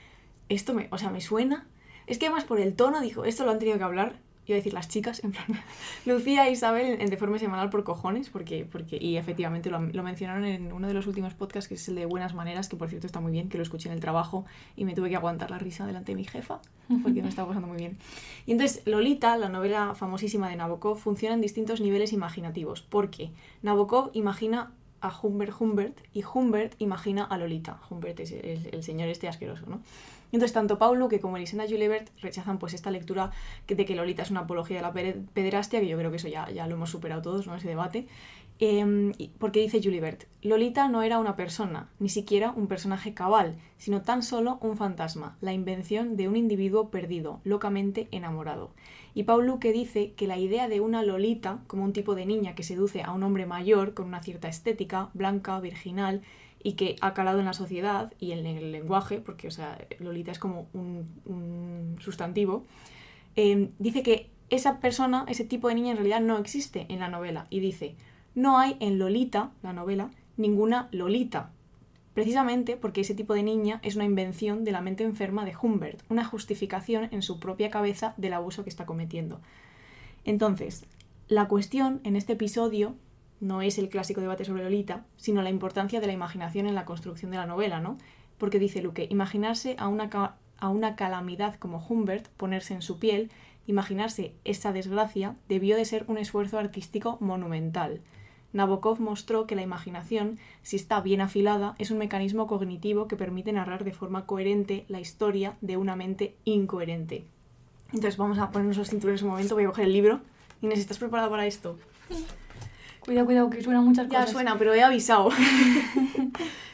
esto 0.49 0.75
me, 0.75 0.89
o 0.91 0.99
sea, 0.99 1.11
me 1.11 1.21
suena. 1.21 1.67
Es 2.07 2.19
que 2.19 2.27
además 2.27 2.45
por 2.45 2.61
el 2.61 2.75
tono 2.75 3.01
dijo, 3.01 3.25
esto 3.25 3.45
lo 3.45 3.53
han 3.53 3.59
tenido 3.59 3.79
que 3.79 3.85
hablar 3.85 4.17
iba 4.51 4.57
a 4.57 4.61
decir 4.61 4.73
las 4.73 4.89
chicas, 4.89 5.23
en 5.25 5.33
plan, 5.33 5.47
Lucía 6.07 6.49
e 6.49 6.53
Isabel 6.53 7.01
en 7.01 7.11
Deforme 7.11 7.39
Semanal 7.39 7.71
por 7.71 7.85
cojones, 7.85 8.31
porque, 8.31 8.67
porque 8.71 8.99
y 9.01 9.17
efectivamente 9.17 9.71
lo, 9.71 9.81
lo, 9.81 10.03
mencionaron 10.03 10.45
en 10.45 10.73
uno 10.73 10.89
de 10.89 10.95
los 10.95 11.07
últimos 11.07 11.35
podcasts, 11.35 11.69
que 11.69 11.75
es 11.75 11.89
el 11.89 11.95
de 11.95 12.07
Buenas 12.07 12.35
Maneras, 12.35 12.69
que 12.69 12.77
por 12.77 12.89
cierto 12.89 13.07
está 13.07 13.21
muy 13.21 13.33
bien, 13.33 13.49
que 13.49 13.59
lo 13.59 13.63
escuché 13.63 13.89
en 13.89 13.95
el 13.95 14.01
trabajo 14.01 14.45
y 14.77 14.85
me 14.85 14.95
tuve 14.95 15.09
que 15.09 15.17
aguantar 15.17 15.51
la 15.51 15.59
risa 15.59 15.87
delante 15.87 16.13
de 16.13 16.17
mi 16.17 16.25
jefa, 16.25 16.61
porque 17.03 17.23
me 17.23 17.29
estaba 17.29 17.49
pasando 17.49 17.69
muy 17.69 17.79
bien. 17.79 17.97
Y 18.47 18.53
entonces, 18.53 18.83
Lolita, 18.87 19.37
la 19.37 19.49
novela 19.49 19.95
famosísima 19.95 20.49
de 20.49 20.57
Nabokov, 20.57 20.99
funciona 20.99 21.35
en 21.35 21.41
distintos 21.41 21.81
niveles 21.81 22.13
imaginativos, 22.13 22.83
porque 22.83 23.31
Nabokov 23.63 24.11
imagina 24.15 24.73
a 25.01 25.13
Humbert 25.21 25.53
Humbert 25.59 25.99
y 26.13 26.23
Humbert 26.25 26.75
imagina 26.79 27.25
a 27.25 27.39
Lolita. 27.39 27.81
Humbert 27.89 28.21
es 28.21 28.33
el, 28.33 28.83
señor 28.83 29.09
este 29.09 29.29
asqueroso, 29.29 29.67
¿no? 29.67 29.81
Entonces, 30.33 30.53
tanto 30.53 30.79
Paul 30.79 30.99
Luque 30.99 31.19
como 31.19 31.37
Elisenda 31.37 31.67
Julebert 31.69 32.09
rechazan 32.21 32.59
pues 32.59 32.75
esta 32.75 32.91
lectura 32.93 33.33
de 33.67 33.85
que 33.85 33.97
Lolita 33.97 34.23
es 34.23 34.31
una 34.31 34.41
apología 34.41 34.77
de 34.77 34.83
la 34.83 34.93
pederastia, 34.93 35.81
que 35.81 35.89
yo 35.89 35.99
creo 35.99 36.11
que 36.11 36.19
eso 36.19 36.29
ya, 36.29 36.49
ya 36.51 36.69
lo 36.69 36.77
hemos 36.77 36.91
superado 36.91 37.21
todos, 37.21 37.49
¿no? 37.49 37.57
Ese 37.57 37.69
debate. 37.69 38.07
Eh, 38.63 39.31
porque 39.39 39.61
dice 39.61 39.81
Julibert, 39.83 40.25
Lolita 40.43 40.87
no 40.89 41.03
era 41.03 41.19
una 41.19 41.35
persona, 41.35 41.89
ni 41.99 42.11
siquiera 42.11 42.51
un 42.51 42.67
personaje 42.67 43.15
cabal, 43.15 43.57
sino 43.79 44.03
tan 44.03 44.23
solo 44.23 44.59
un 44.61 44.77
fantasma, 44.77 45.39
la 45.41 45.55
invención 45.55 46.15
de 46.19 46.29
un 46.29 46.37
individuo 46.37 46.91
perdido, 46.91 47.41
locamente 47.43 48.07
enamorado. 48.11 48.75
Y 49.15 49.23
Paul 49.23 49.47
Luque 49.47 49.73
dice 49.73 50.13
que 50.13 50.27
la 50.27 50.37
idea 50.37 50.69
de 50.69 50.81
una 50.81 51.03
Lolita, 51.03 51.63
como 51.69 51.85
un 51.85 51.95
tipo 51.95 52.15
de 52.15 52.27
niña 52.27 52.55
que 52.55 52.63
seduce 52.63 53.03
a 53.03 53.13
un 53.13 53.23
hombre 53.23 53.47
mayor 53.47 53.95
con 53.95 54.07
una 54.07 54.23
cierta 54.23 54.49
estética, 54.49 55.09
blanca, 55.15 55.59
virginal, 55.59 56.21
y 56.63 56.75
que 56.75 56.97
ha 57.01 57.15
calado 57.15 57.39
en 57.39 57.47
la 57.47 57.55
sociedad 57.55 58.13
y 58.21 58.33
en 58.33 58.45
el 58.45 58.73
lenguaje, 58.73 59.21
porque 59.21 59.49
o 59.49 59.51
sea, 59.51 59.79
Lolita 60.01 60.33
es 60.33 60.39
como 60.39 60.69
un, 60.75 61.97
sustantivo, 61.99 62.67
eh, 63.37 63.71
dice 63.79 64.03
que 64.03 64.29
esa 64.51 64.81
persona, 64.81 65.25
ese 65.29 65.47
tipo 65.47 65.69
de 65.69 65.77
niña 65.77 65.93
en 65.93 65.97
realidad 65.97 66.21
no 66.21 66.37
existe 66.37 66.85
en 66.91 66.99
la 66.99 67.09
novela. 67.09 67.47
Y 67.51 67.61
dice, 67.61 67.95
no 68.35 68.59
hay 68.59 68.77
en 68.81 68.99
Lolita, 68.99 69.51
la 69.63 69.73
novela, 69.73 70.11
ninguna 70.37 70.89
Lolita. 70.93 71.51
Precisamente 72.15 72.77
porque 72.77 73.03
ese 73.03 73.15
tipo 73.15 73.35
de 73.35 73.43
niña 73.43 73.81
es 73.83 73.97
una 73.97 74.05
invención 74.05 74.65
de 74.65 74.73
la 74.73 74.81
mente 74.81 75.05
enferma 75.05 75.45
de 75.45 75.55
Humbert, 75.61 76.03
una 76.09 76.25
justificación 76.25 77.09
en 77.13 77.23
su 77.23 77.39
propia 77.39 77.71
cabeza 77.71 78.15
del 78.17 78.33
abuso 78.33 78.65
que 78.65 78.71
está 78.71 78.85
cometiendo. 78.87 79.41
Entonces, 80.25 80.85
la 81.29 81.47
cuestión 81.49 82.01
en 82.05 82.17
este 82.17 82.33
episodio 82.33 82.95
no 83.41 83.63
es 83.63 83.79
el 83.79 83.89
clásico 83.89 84.21
debate 84.21 84.45
sobre 84.45 84.65
Lolita, 84.65 85.07
sino 85.17 85.43
la 85.43 85.51
importancia 85.51 86.01
de 86.01 86.07
la 86.07 86.13
imaginación 86.13 86.67
en 86.67 86.75
la 86.75 86.85
construcción 86.85 87.31
de 87.31 87.39
la 87.39 87.47
novela, 87.47 87.81
¿no? 87.81 87.97
Porque 88.37 88.59
dice 88.59 88.83
Luque, 88.83 89.07
imaginarse 89.11 89.77
a 89.79 89.89
una, 89.89 90.11
a 90.59 90.69
una 90.69 90.97
calamidad 90.97 91.55
como 91.55 91.85
Humbert, 91.87 92.29
ponerse 92.37 92.75
en 92.75 92.83
su 92.83 92.99
piel, 92.99 93.31
imaginarse 93.71 94.35
esa 94.45 94.73
desgracia, 94.73 95.37
debió 95.49 95.77
de 95.77 95.85
ser 95.85 96.05
un 96.09 96.19
esfuerzo 96.19 96.59
artístico 96.59 97.17
monumental. 97.21 98.01
Nabokov 98.53 99.01
mostró 99.01 99.47
que 99.47 99.55
la 99.55 99.63
imaginación, 99.63 100.39
si 100.63 100.77
está 100.77 101.01
bien 101.01 101.21
afilada, 101.21 101.75
es 101.79 101.91
un 101.91 101.99
mecanismo 101.99 102.47
cognitivo 102.47 103.07
que 103.07 103.17
permite 103.17 103.53
narrar 103.53 103.85
de 103.85 103.93
forma 103.93 104.27
coherente 104.27 104.85
la 104.89 105.01
historia 105.01 105.57
de 105.61 105.77
una 105.77 105.97
mente 105.97 106.35
incoherente. 106.45 107.25
Entonces 107.93 108.17
vamos 108.17 108.39
a 108.39 108.51
ponernos 108.51 108.77
los 108.77 108.91
cinturones 108.91 109.23
un 109.23 109.31
momento, 109.31 109.55
voy 109.55 109.65
a 109.65 109.69
coger 109.69 109.87
el 109.87 109.93
libro. 109.93 110.21
Inés, 110.63 110.81
¿estás 110.81 110.99
preparada 110.99 111.31
para 111.31 111.47
esto? 111.47 111.79
Cuidado, 113.01 113.27
cuidado, 113.27 113.51
que 113.51 113.63
suenan 113.63 113.85
muchas 113.85 114.07
cosas. 114.07 114.27
Ya 114.27 114.33
suena, 114.33 114.59
pero 114.59 114.75
he 114.75 114.83
avisado. 114.83 115.31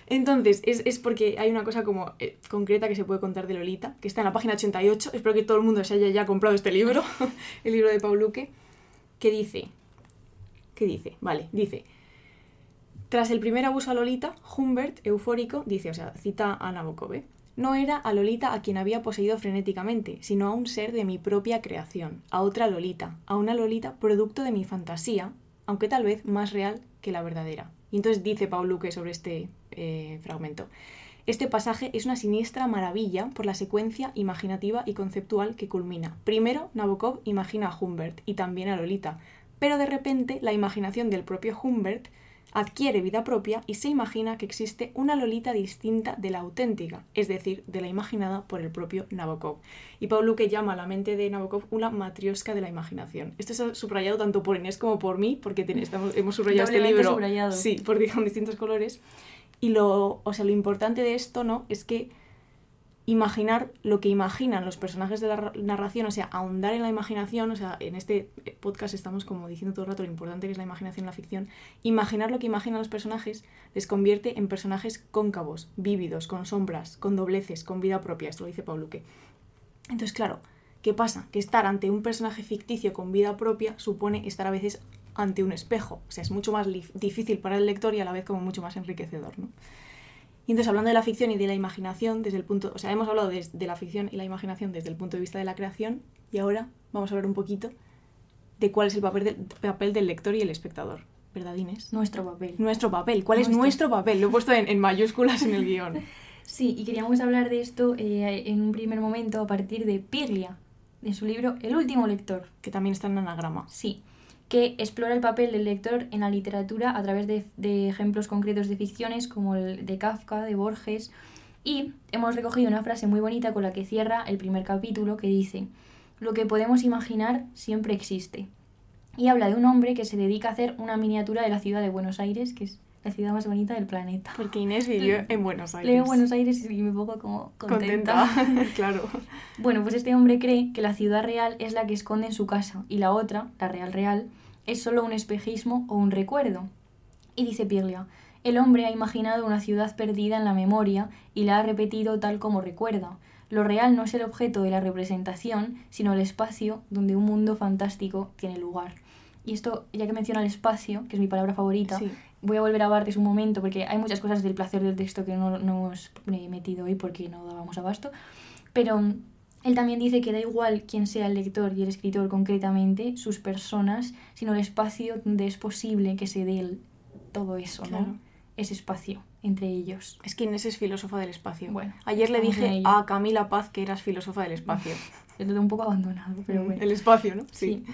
Entonces, 0.08 0.62
es, 0.64 0.82
es, 0.84 0.98
porque 0.98 1.36
hay 1.38 1.50
una 1.50 1.64
cosa 1.64 1.82
como 1.82 2.12
eh, 2.18 2.38
concreta 2.48 2.88
que 2.88 2.94
se 2.94 3.04
puede 3.04 3.18
contar 3.18 3.46
de 3.46 3.54
Lolita, 3.54 3.96
que 4.00 4.08
está 4.08 4.20
en 4.20 4.26
la 4.26 4.32
página 4.32 4.54
88. 4.54 5.10
Espero 5.12 5.34
que 5.34 5.42
todo 5.42 5.56
el 5.56 5.64
mundo 5.64 5.82
se 5.82 5.94
haya 5.94 6.08
ya 6.08 6.26
comprado 6.26 6.54
este 6.54 6.70
libro, 6.70 7.02
el 7.64 7.72
libro 7.72 7.90
de 7.90 7.98
Paul 7.98 8.20
Luque, 8.20 8.50
que 9.18 9.30
dice, 9.30 9.68
¿qué 10.74 10.86
dice? 10.86 11.16
Vale, 11.20 11.48
dice, 11.52 11.84
tras 13.08 13.30
el 13.30 13.40
primer 13.40 13.64
abuso 13.64 13.90
a 13.90 13.94
Lolita, 13.94 14.34
Humbert, 14.56 15.04
eufórico, 15.04 15.62
dice, 15.66 15.90
o 15.90 15.94
sea, 15.94 16.12
cita 16.14 16.54
a 16.54 16.72
Nabokov, 16.72 17.14
¿eh? 17.14 17.24
no 17.56 17.74
era 17.74 17.96
a 17.96 18.12
Lolita 18.12 18.52
a 18.52 18.62
quien 18.62 18.76
había 18.76 19.02
poseído 19.02 19.38
frenéticamente, 19.38 20.18
sino 20.20 20.48
a 20.48 20.52
un 20.52 20.66
ser 20.66 20.92
de 20.92 21.04
mi 21.04 21.18
propia 21.18 21.62
creación, 21.62 22.22
a 22.30 22.42
otra 22.42 22.68
Lolita, 22.68 23.16
a 23.26 23.36
una 23.36 23.54
Lolita 23.54 23.94
producto 23.96 24.42
de 24.42 24.52
mi 24.52 24.64
fantasía, 24.64 25.32
aunque 25.66 25.88
tal 25.88 26.04
vez 26.04 26.24
más 26.24 26.52
real 26.52 26.80
que 27.00 27.12
la 27.12 27.22
verdadera. 27.22 27.70
Y 27.90 27.96
entonces 27.96 28.22
dice 28.22 28.46
Paul 28.48 28.68
Luque 28.68 28.92
sobre 28.92 29.12
este 29.12 29.48
eh, 29.76 30.18
fragmento. 30.22 30.68
Este 31.26 31.48
pasaje 31.48 31.90
es 31.92 32.04
una 32.04 32.14
siniestra 32.14 32.68
maravilla 32.68 33.30
por 33.34 33.46
la 33.46 33.54
secuencia 33.54 34.12
imaginativa 34.14 34.84
y 34.86 34.94
conceptual 34.94 35.56
que 35.56 35.68
culmina. 35.68 36.16
Primero, 36.22 36.70
Nabokov 36.74 37.20
imagina 37.24 37.68
a 37.68 37.76
Humbert 37.78 38.20
y 38.26 38.34
también 38.34 38.68
a 38.68 38.76
Lolita, 38.76 39.18
pero 39.58 39.76
de 39.76 39.86
repente 39.86 40.38
la 40.40 40.52
imaginación 40.52 41.10
del 41.10 41.24
propio 41.24 41.58
Humbert 41.60 42.08
adquiere 42.52 43.02
vida 43.02 43.24
propia 43.24 43.60
y 43.66 43.74
se 43.74 43.88
imagina 43.88 44.38
que 44.38 44.46
existe 44.46 44.90
una 44.94 45.14
Lolita 45.14 45.52
distinta 45.52 46.14
de 46.16 46.30
la 46.30 46.38
auténtica, 46.38 47.04
es 47.14 47.28
decir, 47.28 47.64
de 47.66 47.80
la 47.80 47.88
imaginada 47.88 48.46
por 48.46 48.62
el 48.62 48.70
propio 48.70 49.06
Nabokov. 49.10 49.58
Y 50.00 50.06
Paul 50.06 50.26
Luque 50.26 50.48
llama 50.48 50.72
a 50.72 50.76
la 50.76 50.86
mente 50.86 51.16
de 51.16 51.28
Nabokov 51.28 51.64
una 51.70 51.90
matriosca 51.90 52.54
de 52.54 52.60
la 52.60 52.68
imaginación. 52.68 53.34
Esto 53.36 53.52
es 53.52 53.78
subrayado 53.78 54.16
tanto 54.16 54.42
por 54.42 54.56
Inés 54.56 54.78
como 54.78 54.98
por 54.98 55.18
mí, 55.18 55.38
porque 55.42 55.66
estamos, 55.68 56.16
hemos 56.16 56.36
subrayado 56.36 56.70
este 56.70 56.80
libro. 56.80 57.12
Subrayado. 57.12 57.52
Sí, 57.52 57.82
porque 57.84 58.08
con 58.08 58.24
distintos 58.24 58.56
colores. 58.56 59.02
Y 59.60 59.70
lo, 59.70 60.20
o 60.22 60.32
sea, 60.32 60.44
lo 60.44 60.52
importante 60.52 61.02
de 61.02 61.14
esto, 61.14 61.44
¿no? 61.44 61.64
Es 61.68 61.84
que 61.84 62.10
imaginar 63.06 63.70
lo 63.84 64.00
que 64.00 64.08
imaginan 64.08 64.64
los 64.64 64.76
personajes 64.76 65.20
de 65.20 65.28
la 65.28 65.52
narración, 65.54 66.06
o 66.06 66.10
sea, 66.10 66.24
ahondar 66.24 66.74
en 66.74 66.82
la 66.82 66.88
imaginación, 66.88 67.52
o 67.52 67.56
sea, 67.56 67.76
en 67.78 67.94
este 67.94 68.28
podcast 68.58 68.94
estamos 68.94 69.24
como 69.24 69.46
diciendo 69.46 69.74
todo 69.74 69.84
el 69.84 69.90
rato 69.92 70.02
lo 70.02 70.10
importante 70.10 70.48
que 70.48 70.50
es 70.50 70.58
la 70.58 70.64
imaginación 70.64 71.04
en 71.04 71.06
la 71.06 71.12
ficción, 71.12 71.48
imaginar 71.84 72.32
lo 72.32 72.40
que 72.40 72.46
imaginan 72.46 72.80
los 72.80 72.88
personajes 72.88 73.44
les 73.74 73.86
convierte 73.86 74.38
en 74.38 74.48
personajes 74.48 75.04
cóncavos, 75.12 75.68
vívidos, 75.76 76.26
con 76.26 76.46
sombras, 76.46 76.96
con 76.96 77.14
dobleces, 77.14 77.62
con 77.62 77.80
vida 77.80 78.00
propia, 78.00 78.28
esto 78.28 78.42
lo 78.42 78.48
dice 78.48 78.64
Paul 78.64 78.80
Luque. 78.80 79.04
Entonces, 79.84 80.12
claro, 80.12 80.40
¿qué 80.82 80.92
pasa? 80.92 81.28
Que 81.30 81.38
estar 81.38 81.64
ante 81.64 81.90
un 81.90 82.02
personaje 82.02 82.42
ficticio 82.42 82.92
con 82.92 83.12
vida 83.12 83.36
propia 83.36 83.78
supone 83.78 84.26
estar 84.26 84.48
a 84.48 84.50
veces 84.50 84.82
ante 85.16 85.42
un 85.42 85.52
espejo, 85.52 86.02
o 86.08 86.10
sea, 86.10 86.22
es 86.22 86.30
mucho 86.30 86.52
más 86.52 86.66
difícil 86.94 87.38
para 87.38 87.56
el 87.56 87.66
lector 87.66 87.94
y 87.94 88.00
a 88.00 88.04
la 88.04 88.12
vez 88.12 88.24
como 88.24 88.40
mucho 88.40 88.62
más 88.62 88.76
enriquecedor, 88.76 89.38
¿no? 89.38 89.48
Y 90.46 90.52
entonces, 90.52 90.68
hablando 90.68 90.88
de 90.88 90.94
la 90.94 91.02
ficción 91.02 91.32
y 91.32 91.36
de 91.36 91.48
la 91.48 91.54
imaginación, 91.54 92.22
desde 92.22 92.36
el 92.36 92.44
punto, 92.44 92.70
o 92.72 92.78
sea, 92.78 92.92
hemos 92.92 93.08
hablado 93.08 93.28
de, 93.28 93.44
de, 93.52 93.66
la 93.66 93.74
ficción 93.74 94.08
y 94.12 94.16
la 94.16 94.22
imaginación 94.22 94.70
desde 94.70 94.88
el 94.88 94.94
punto 94.94 95.16
de 95.16 95.22
vista 95.22 95.40
de 95.40 95.44
la 95.44 95.56
creación, 95.56 96.02
y 96.30 96.38
ahora 96.38 96.68
vamos 96.92 97.10
a 97.10 97.14
hablar 97.14 97.26
un 97.26 97.34
poquito 97.34 97.70
de 98.60 98.70
cuál 98.70 98.86
es 98.86 98.94
el 98.94 99.00
papel 99.00 99.24
del, 99.24 99.34
papel 99.34 99.92
del 99.92 100.06
lector 100.06 100.34
y 100.36 100.42
el 100.42 100.50
espectador. 100.50 101.00
¿Verdad, 101.34 101.56
Inés? 101.56 101.92
Nuestro 101.92 102.24
papel. 102.24 102.54
Nuestro 102.58 102.90
papel. 102.90 103.24
¿Cuál 103.24 103.38
nuestro. 103.38 103.52
es 103.54 103.58
nuestro 103.58 103.90
papel? 103.90 104.20
Lo 104.20 104.28
he 104.28 104.30
puesto 104.30 104.52
en, 104.52 104.68
en 104.68 104.78
mayúsculas 104.78 105.42
en 105.42 105.54
el 105.54 105.64
guion. 105.64 106.00
Sí, 106.46 106.76
y 106.78 106.84
queríamos 106.84 107.18
hablar 107.18 107.50
de 107.50 107.60
esto 107.60 107.96
eh, 107.98 108.44
en 108.46 108.60
un 108.60 108.70
primer 108.70 109.00
momento 109.00 109.40
a 109.40 109.48
partir 109.48 109.84
de 109.84 109.98
Pirlia, 109.98 110.56
de 111.02 111.12
su 111.12 111.26
libro 111.26 111.56
El 111.60 111.74
último 111.74 112.06
lector. 112.06 112.46
Que 112.62 112.70
también 112.70 112.92
está 112.92 113.08
en 113.08 113.18
anagrama. 113.18 113.66
Sí 113.68 114.04
que 114.48 114.76
explora 114.78 115.14
el 115.14 115.20
papel 115.20 115.52
del 115.52 115.64
lector 115.64 116.06
en 116.10 116.20
la 116.20 116.30
literatura 116.30 116.96
a 116.96 117.02
través 117.02 117.26
de, 117.26 117.44
de, 117.56 117.88
ejemplos 117.88 118.28
concretos 118.28 118.68
de 118.68 118.76
ficciones 118.76 119.26
como 119.26 119.56
el 119.56 119.84
de 119.86 119.98
Kafka, 119.98 120.42
de 120.42 120.54
Borges, 120.54 121.10
y 121.64 121.92
hemos 122.12 122.36
recogido 122.36 122.68
una 122.68 122.84
frase 122.84 123.08
muy 123.08 123.18
bonita 123.18 123.52
con 123.52 123.64
la 123.64 123.72
que 123.72 123.84
cierra 123.84 124.22
el 124.22 124.38
primer 124.38 124.62
capítulo 124.62 125.16
que 125.16 125.26
dice, 125.26 125.66
lo 126.20 126.32
que 126.32 126.46
podemos 126.46 126.84
imaginar 126.84 127.44
siempre 127.54 127.92
existe. 127.92 128.46
Y 129.16 129.28
habla 129.28 129.48
de 129.48 129.54
un 129.54 129.64
hombre 129.64 129.94
que 129.94 130.04
se 130.04 130.16
dedica 130.16 130.48
a 130.48 130.52
hacer 130.52 130.74
una 130.78 130.96
miniatura 130.96 131.42
de 131.42 131.48
la 131.48 131.58
ciudad 131.58 131.80
de 131.80 131.88
Buenos 131.88 132.20
Aires, 132.20 132.52
que 132.52 132.64
es 132.64 132.78
la 133.06 133.12
ciudad 133.12 133.32
más 133.32 133.46
bonita 133.46 133.74
del 133.74 133.86
planeta. 133.86 134.32
Porque 134.36 134.58
Inés 134.58 134.88
vivió 134.88 135.18
en 135.28 135.42
Buenos 135.42 135.74
Aires. 135.74 135.92
Leo 135.92 136.04
Buenos 136.04 136.32
Aires 136.32 136.68
y 136.68 136.82
me 136.82 136.92
pongo 136.92 137.18
como 137.18 137.52
contenta. 137.56 138.28
contenta. 138.34 138.64
claro. 138.74 139.08
Bueno, 139.58 139.82
pues 139.82 139.94
este 139.94 140.14
hombre 140.14 140.38
cree 140.38 140.72
que 140.74 140.82
la 140.82 140.92
ciudad 140.92 141.22
real 141.24 141.56
es 141.60 141.72
la 141.72 141.86
que 141.86 141.94
esconde 141.94 142.26
en 142.26 142.32
su 142.34 142.46
casa 142.46 142.84
y 142.90 142.98
la 142.98 143.12
otra, 143.12 143.48
la 143.58 143.68
real 143.68 143.92
real, 143.92 144.28
es 144.66 144.82
solo 144.82 145.02
un 145.02 145.12
espejismo 145.12 145.86
o 145.88 145.96
un 145.96 146.10
recuerdo. 146.10 146.64
Y 147.36 147.46
dice 147.46 147.64
Pirlia, 147.64 148.06
El 148.44 148.58
hombre 148.58 148.84
ha 148.84 148.90
imaginado 148.90 149.46
una 149.46 149.60
ciudad 149.60 149.96
perdida 149.96 150.36
en 150.36 150.44
la 150.44 150.52
memoria 150.52 151.08
y 151.32 151.44
la 151.44 151.58
ha 151.58 151.62
repetido 151.62 152.18
tal 152.20 152.38
como 152.38 152.60
recuerda. 152.60 153.16
Lo 153.48 153.62
real 153.64 153.94
no 153.96 154.02
es 154.02 154.12
el 154.14 154.22
objeto 154.22 154.62
de 154.62 154.70
la 154.70 154.80
representación, 154.80 155.76
sino 155.90 156.12
el 156.12 156.20
espacio 156.20 156.82
donde 156.90 157.14
un 157.16 157.24
mundo 157.24 157.56
fantástico 157.56 158.30
tiene 158.36 158.58
lugar. 158.58 158.94
Y 159.46 159.52
esto, 159.54 159.86
ya 159.92 160.06
que 160.06 160.12
menciona 160.12 160.40
el 160.40 160.46
espacio, 160.48 161.04
que 161.08 161.16
es 161.16 161.20
mi 161.20 161.28
palabra 161.28 161.54
favorita, 161.54 161.98
Sí. 161.98 162.10
Voy 162.46 162.56
a 162.56 162.60
volver 162.60 162.82
a 162.82 162.88
Barthes 162.88 163.16
un 163.16 163.24
momento 163.24 163.60
porque 163.60 163.84
hay 163.84 163.98
muchas 163.98 164.20
cosas 164.20 164.42
del 164.42 164.54
placer 164.54 164.82
del 164.82 164.96
texto 164.96 165.24
que 165.24 165.36
no, 165.36 165.58
no 165.58 165.86
hemos 165.86 166.10
eh, 166.32 166.48
metido 166.48 166.84
hoy 166.86 166.94
porque 166.94 167.28
no 167.28 167.44
dábamos 167.44 167.76
abasto. 167.78 168.10
Pero 168.72 168.98
mm, 169.00 169.14
él 169.64 169.74
también 169.74 169.98
dice 169.98 170.20
que 170.20 170.32
da 170.32 170.38
igual 170.40 170.84
quién 170.86 171.06
sea 171.06 171.26
el 171.26 171.34
lector 171.34 171.72
y 171.76 171.82
el 171.82 171.88
escritor 171.88 172.28
concretamente, 172.28 173.16
sus 173.16 173.38
personas, 173.38 174.14
sino 174.34 174.54
el 174.54 174.60
espacio 174.60 175.20
donde 175.24 175.46
es 175.46 175.56
posible 175.58 176.16
que 176.16 176.26
se 176.26 176.44
dé 176.44 176.60
el- 176.60 176.80
todo 177.32 177.56
eso, 177.56 177.82
Claro. 177.82 178.06
¿no? 178.06 178.18
Ese 178.56 178.72
espacio 178.72 179.22
entre 179.42 179.68
ellos. 179.68 180.18
Es 180.24 180.34
que 180.34 180.44
Inés 180.44 180.64
es 180.66 180.78
filósofa 180.78 181.18
del 181.18 181.28
espacio. 181.28 181.70
Bueno, 181.70 181.92
Ayer 182.06 182.30
le 182.30 182.40
dije 182.40 182.82
a 182.84 183.04
Camila 183.06 183.48
Paz 183.48 183.68
que 183.70 183.82
eras 183.82 184.00
filósofa 184.02 184.42
del 184.42 184.52
espacio. 184.52 184.92
Lo 185.38 185.44
tengo 185.46 185.60
un 185.60 185.68
poco 185.68 185.82
abandonado, 185.82 186.42
pero 186.46 186.64
bueno. 186.64 186.82
El 186.82 186.90
espacio, 186.90 187.34
¿no? 187.36 187.44
Sí. 187.52 187.84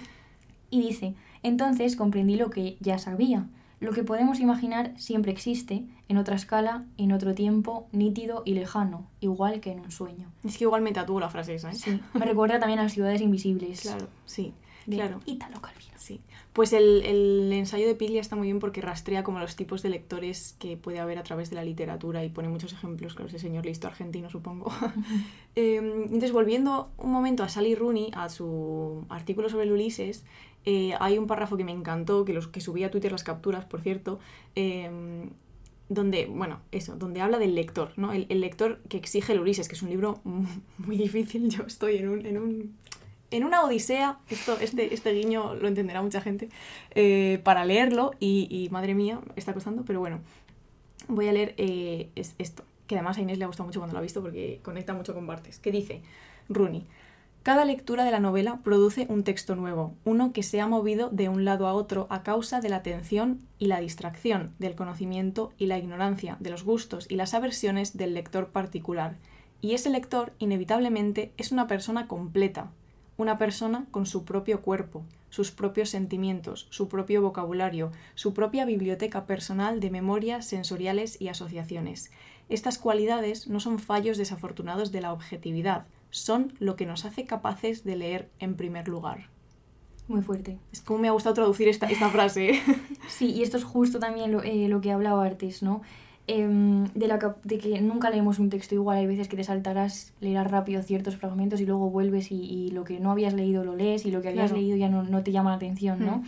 Y 0.69 0.81
dice, 0.81 1.13
entonces 1.43 1.95
comprendí 1.97 2.37
lo 2.37 2.49
que 2.49 2.77
ya 2.79 2.97
sabía. 2.97 3.45
Lo 3.83 3.91
que 3.91 4.03
podemos 4.03 4.39
imaginar 4.39 4.93
siempre 4.97 5.33
existe, 5.33 5.83
en 6.07 6.17
otra 6.17 6.37
escala, 6.37 6.85
en 6.97 7.11
otro 7.11 7.35
tiempo, 7.35 7.89
nítido 7.91 8.41
y 8.45 8.53
lejano, 8.53 9.09
igual 9.19 9.59
que 9.59 9.71
en 9.73 9.81
un 9.81 9.91
sueño. 9.91 10.31
Es 10.45 10.57
que 10.57 10.63
igual 10.63 10.81
me 10.81 10.93
tatúo 10.93 11.19
la 11.19 11.29
frase 11.29 11.55
esa, 11.55 11.69
¿eh? 11.69 11.75
Sí, 11.75 11.99
me 12.13 12.25
recuerda 12.25 12.59
también 12.59 12.79
a 12.79 12.83
las 12.83 12.93
ciudades 12.93 13.19
invisibles. 13.19 13.81
Claro, 13.81 14.07
sí. 14.25 14.53
de 14.85 14.95
Claro. 14.95 15.19
Ítalo 15.25 15.61
Calvino. 15.61 15.92
Pues 16.53 16.71
el, 16.71 17.01
el 17.03 17.51
ensayo 17.51 17.87
de 17.87 17.95
Piglia 17.95 18.21
está 18.21 18.35
muy 18.35 18.45
bien 18.45 18.59
porque 18.59 18.79
rastrea 18.79 19.23
como 19.23 19.39
los 19.39 19.55
tipos 19.55 19.81
de 19.81 19.89
lectores 19.89 20.55
que 20.59 20.77
puede 20.77 20.99
haber 20.99 21.17
a 21.17 21.23
través 21.23 21.49
de 21.49 21.55
la 21.55 21.63
literatura 21.63 22.23
y 22.23 22.29
pone 22.29 22.47
muchos 22.47 22.71
ejemplos, 22.73 23.15
claro, 23.15 23.27
ese 23.27 23.39
señor 23.39 23.65
listo 23.65 23.87
argentino, 23.87 24.29
supongo. 24.29 24.71
Eh, 25.55 25.75
entonces, 25.75 26.31
volviendo 26.31 26.89
un 26.97 27.11
momento 27.11 27.43
a 27.43 27.47
Sally 27.47 27.75
Rooney, 27.75 28.09
a 28.15 28.29
su 28.29 29.05
artículo 29.09 29.49
sobre 29.49 29.65
el 29.65 29.71
Ulises, 29.71 30.25
eh, 30.65 30.95
hay 30.99 31.19
un 31.19 31.27
párrafo 31.27 31.57
que 31.57 31.63
me 31.63 31.71
encantó, 31.71 32.25
que, 32.25 32.33
los, 32.33 32.47
que 32.47 32.59
subí 32.59 32.83
a 32.83 32.89
Twitter 32.89 33.11
las 33.11 33.23
capturas, 33.23 33.63
por 33.63 33.81
cierto, 33.81 34.19
eh, 34.55 34.89
donde, 35.89 36.25
bueno, 36.25 36.61
eso, 36.71 36.95
donde 36.95 37.21
habla 37.21 37.37
del 37.37 37.53
lector, 37.53 37.91
¿no? 37.97 38.13
El, 38.13 38.25
el 38.29 38.41
lector 38.41 38.79
que 38.89 38.97
exige 38.97 39.33
el 39.33 39.41
Ulises, 39.41 39.67
que 39.67 39.75
es 39.75 39.83
un 39.83 39.91
libro 39.91 40.21
muy 40.79 40.97
difícil, 40.97 41.49
yo 41.49 41.65
estoy 41.67 41.97
en 41.97 42.09
un... 42.09 42.25
En 42.25 42.37
un 42.39 42.82
en 43.33 43.43
una 43.43 43.63
odisea, 43.63 44.19
esto, 44.29 44.57
este, 44.61 44.93
este 44.93 45.11
guiño 45.11 45.55
lo 45.55 45.67
entenderá 45.67 46.01
mucha 46.01 46.21
gente, 46.21 46.49
eh, 46.91 47.41
para 47.43 47.65
leerlo 47.65 48.11
y, 48.19 48.67
madre 48.71 48.93
mía, 48.93 49.19
está 49.35 49.53
costando, 49.53 49.83
pero 49.83 49.99
bueno, 49.99 50.21
voy 51.07 51.27
a 51.27 51.33
leer 51.33 51.55
eh, 51.57 52.09
es 52.15 52.35
esto, 52.37 52.63
que 52.85 52.95
además 52.95 53.17
a 53.17 53.21
Inés 53.21 53.39
le 53.39 53.45
ha 53.45 53.47
gustado 53.47 53.65
mucho 53.65 53.79
cuando 53.79 53.93
lo 53.93 53.99
ha 53.99 54.03
visto 54.03 54.21
porque 54.21 54.59
conecta 54.63 54.93
mucho 54.93 55.15
con 55.15 55.25
Bartes, 55.25 55.57
que 55.57 55.71
dice, 55.71 56.03
Rooney, 56.47 56.85
cada 57.41 57.65
lectura 57.65 58.05
de 58.05 58.11
la 58.11 58.19
novela 58.19 58.59
produce 58.63 59.07
un 59.09 59.23
texto 59.23 59.55
nuevo, 59.55 59.95
uno 60.05 60.31
que 60.31 60.43
se 60.43 60.61
ha 60.61 60.67
movido 60.67 61.09
de 61.09 61.27
un 61.27 61.43
lado 61.43 61.67
a 61.67 61.73
otro 61.73 62.07
a 62.09 62.23
causa 62.23 62.61
de 62.61 62.69
la 62.69 62.77
atención 62.77 63.39
y 63.57 63.65
la 63.65 63.81
distracción, 63.81 64.53
del 64.59 64.75
conocimiento 64.75 65.51
y 65.57 65.65
la 65.65 65.77
ignorancia, 65.77 66.37
de 66.39 66.51
los 66.51 66.63
gustos 66.63 67.05
y 67.09 67.15
las 67.15 67.33
aversiones 67.33 67.97
del 67.97 68.13
lector 68.13 68.49
particular. 68.49 69.17
Y 69.59 69.73
ese 69.73 69.89
lector, 69.89 70.33
inevitablemente, 70.39 71.33
es 71.35 71.51
una 71.51 71.67
persona 71.67 72.07
completa, 72.07 72.71
una 73.17 73.37
persona 73.37 73.85
con 73.91 74.05
su 74.05 74.25
propio 74.25 74.61
cuerpo, 74.61 75.03
sus 75.29 75.51
propios 75.51 75.89
sentimientos, 75.89 76.67
su 76.69 76.87
propio 76.87 77.21
vocabulario, 77.21 77.91
su 78.15 78.33
propia 78.33 78.65
biblioteca 78.65 79.25
personal 79.25 79.79
de 79.79 79.89
memorias 79.89 80.45
sensoriales 80.45 81.19
y 81.21 81.27
asociaciones. 81.27 82.11
Estas 82.49 82.77
cualidades 82.77 83.47
no 83.47 83.59
son 83.59 83.79
fallos 83.79 84.17
desafortunados 84.17 84.91
de 84.91 85.01
la 85.01 85.13
objetividad, 85.13 85.85
son 86.09 86.53
lo 86.59 86.75
que 86.75 86.85
nos 86.85 87.05
hace 87.05 87.25
capaces 87.25 87.83
de 87.83 87.95
leer 87.95 88.29
en 88.39 88.55
primer 88.55 88.87
lugar. 88.87 89.29
Muy 90.07 90.21
fuerte. 90.21 90.59
Es 90.71 90.81
como 90.81 90.99
me 90.99 91.07
ha 91.07 91.11
gustado 91.11 91.33
traducir 91.33 91.67
esta, 91.67 91.87
esta 91.87 92.09
frase. 92.09 92.61
Sí, 93.09 93.31
y 93.31 93.43
esto 93.43 93.57
es 93.57 93.65
justo 93.65 93.99
también 93.99 94.31
lo, 94.31 94.41
eh, 94.43 94.69
lo 94.69 94.79
que 94.79 94.89
hablaba 94.89 95.25
antes, 95.25 95.61
¿no? 95.61 95.81
Em, 96.25 96.85
de, 96.93 97.07
la 97.07 97.19
cap- 97.19 97.43
de 97.43 97.57
que 97.57 97.81
nunca 97.81 98.09
leemos 98.09 98.39
un 98.39 98.49
texto 98.49 98.73
igual, 98.75 98.97
hay 98.97 99.07
veces 99.07 99.27
que 99.27 99.35
te 99.35 99.43
saltarás, 99.43 100.13
leerás 100.21 100.49
rápido 100.49 100.81
ciertos 100.81 101.17
fragmentos 101.17 101.59
y 101.59 101.65
luego 101.65 101.89
vuelves 101.89 102.31
y, 102.31 102.35
y 102.41 102.71
lo 102.71 102.85
que 102.85 102.99
no 103.01 103.11
habías 103.11 103.33
leído 103.33 103.65
lo 103.65 103.75
lees 103.75 104.05
y 104.05 104.11
lo 104.11 104.21
que 104.21 104.29
habías 104.29 104.51
Claro. 104.51 104.61
leído 104.61 104.77
ya 104.77 104.87
no, 104.87 105.03
no 105.03 105.21
te 105.21 105.33
llama 105.33 105.49
la 105.49 105.57
atención, 105.57 105.99
¿no? 105.99 106.17
Mm. 106.19 106.23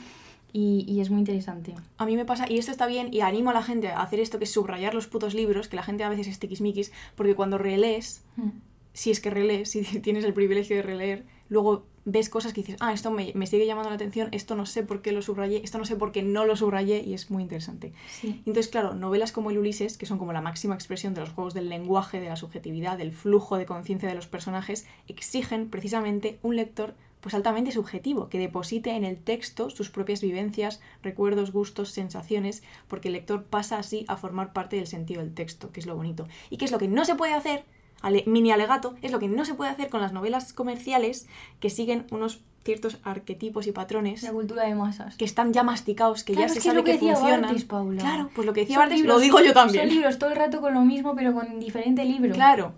Y, 0.51 0.85
y 0.87 0.99
es 0.99 1.09
muy 1.09 1.19
interesante. 1.19 1.73
A 1.97 2.05
mí 2.05 2.15
me 2.17 2.25
pasa, 2.25 2.45
y 2.49 2.57
esto 2.57 2.71
está 2.71 2.87
bien, 2.87 3.07
y 3.13 3.21
animo 3.21 3.51
a 3.51 3.53
la 3.53 3.63
gente 3.63 3.89
a 3.89 4.01
hacer 4.01 4.19
esto 4.19 4.37
que 4.37 4.43
es 4.45 4.51
subrayar 4.51 4.93
los 4.93 5.07
putos 5.07 5.33
libros, 5.33 5.67
que 5.69 5.75
la 5.77 5.83
gente 5.83 6.03
a 6.03 6.09
veces 6.09 6.27
es 6.27 6.39
tiquismiquis, 6.39 6.91
porque 7.15 7.35
cuando 7.35 7.57
relees, 7.57 8.23
Mm. 8.35 8.49
si 8.93 9.11
es 9.11 9.21
que 9.21 9.29
relees, 9.29 9.69
si 9.69 9.81
tienes 10.01 10.25
el 10.25 10.33
privilegio 10.33 10.75
de 10.75 10.81
releer, 10.81 11.23
luego 11.47 11.85
ves 12.05 12.29
cosas 12.29 12.53
que 12.53 12.61
dices, 12.61 12.77
ah, 12.79 12.93
esto 12.93 13.11
me, 13.11 13.31
me 13.35 13.47
sigue 13.47 13.65
llamando 13.65 13.89
la 13.89 13.95
atención, 13.95 14.29
esto 14.31 14.55
no 14.55 14.65
sé 14.65 14.83
por 14.83 15.01
qué 15.01 15.11
lo 15.11 15.21
subrayé, 15.21 15.61
esto 15.63 15.77
no 15.77 15.85
sé 15.85 15.95
por 15.95 16.11
qué 16.11 16.21
no 16.21 16.45
lo 16.45 16.55
subrayé, 16.55 17.03
y 17.05 17.13
es 17.13 17.31
muy 17.31 17.43
interesante. 17.43 17.93
Sí. 18.09 18.41
Entonces, 18.45 18.67
claro, 18.67 18.93
novelas 18.93 19.31
como 19.31 19.49
el 19.51 19.57
Ulises, 19.57 19.97
que 19.97 20.05
son 20.05 20.19
como 20.19 20.31
la 20.31 20.41
máxima 20.41 20.75
expresión 20.75 21.13
de 21.15 21.21
los 21.21 21.31
juegos 21.31 21.53
del 21.53 21.67
lenguaje, 21.67 22.19
de 22.19 22.29
la 22.29 22.35
subjetividad, 22.35 22.97
del 22.97 23.11
flujo 23.11 23.57
de 23.57 23.65
conciencia 23.65 24.07
de 24.07 24.15
los 24.15 24.27
personajes, 24.27 24.87
exigen 25.07 25.69
precisamente 25.69 26.39
un 26.43 26.55
lector 26.55 26.93
pues 27.25 27.33
altamente 27.33 27.71
subjetivo, 27.71 28.29
que 28.29 28.37
deposite 28.37 28.91
en 28.91 29.03
el 29.03 29.17
texto 29.17 29.71
sus 29.71 29.89
propias 29.89 30.21
vivencias, 30.21 30.79
recuerdos, 31.01 31.51
gustos, 31.51 31.89
sensaciones, 31.89 32.61
porque 32.87 33.07
el 33.07 33.13
lector 33.13 33.45
pasa 33.45 33.79
así 33.79 34.05
a 34.07 34.15
formar 34.15 34.53
parte 34.53 34.75
del 34.75 34.85
sentido 34.85 35.21
del 35.21 35.33
texto, 35.33 35.71
que 35.71 35.79
es 35.79 35.87
lo 35.87 35.95
bonito. 35.95 36.27
Y 36.51 36.57
que 36.57 36.65
es 36.65 36.71
lo 36.71 36.77
que 36.77 36.87
no 36.87 37.03
se 37.03 37.15
puede 37.15 37.33
hacer, 37.33 37.65
ale- 38.05 38.23
mini 38.27 38.51
alegato, 38.51 38.95
es 39.01 39.11
lo 39.11 39.19
que 39.19 39.27
no 39.27 39.43
se 39.45 39.53
puede 39.55 39.71
hacer 39.71 39.89
con 39.89 40.01
las 40.01 40.13
novelas 40.13 40.53
comerciales 40.53 41.27
que 41.59 41.69
siguen 41.69 42.05
unos 42.11 42.41
ciertos 42.63 42.97
arquetipos 43.03 43.67
y 43.67 43.71
patrones 43.71 44.23
La 44.23 44.31
cultura 44.31 44.63
de 44.63 44.73
masas. 44.73 45.15
que 45.17 45.25
están 45.25 45.53
ya 45.53 45.63
masticados, 45.63 46.23
que 46.23 46.33
Claro, 46.33 46.47
ya 46.47 46.53
se 46.55 46.61
sabe 46.61 46.77
lo 46.77 46.83
que 46.83 46.97
que, 46.97 47.65
Paula. 47.67 48.01
Claro, 48.01 48.29
pues 48.33 48.45
lo 48.47 48.53
que 48.53 48.61
decía 48.61 48.79
Bartis 48.79 49.03
lo 49.05 49.19
digo 49.19 49.39
yo 49.39 49.53
también. 49.53 49.85
Son 49.87 49.95
libros 49.95 50.17
todo 50.17 50.29
el 50.31 50.35
rato 50.35 50.61
con 50.61 50.73
lo 50.73 50.81
mismo, 50.81 51.15
pero 51.15 51.33
con 51.33 51.59
diferente 51.59 52.03
libro. 52.05 52.33
Claro, 52.33 52.73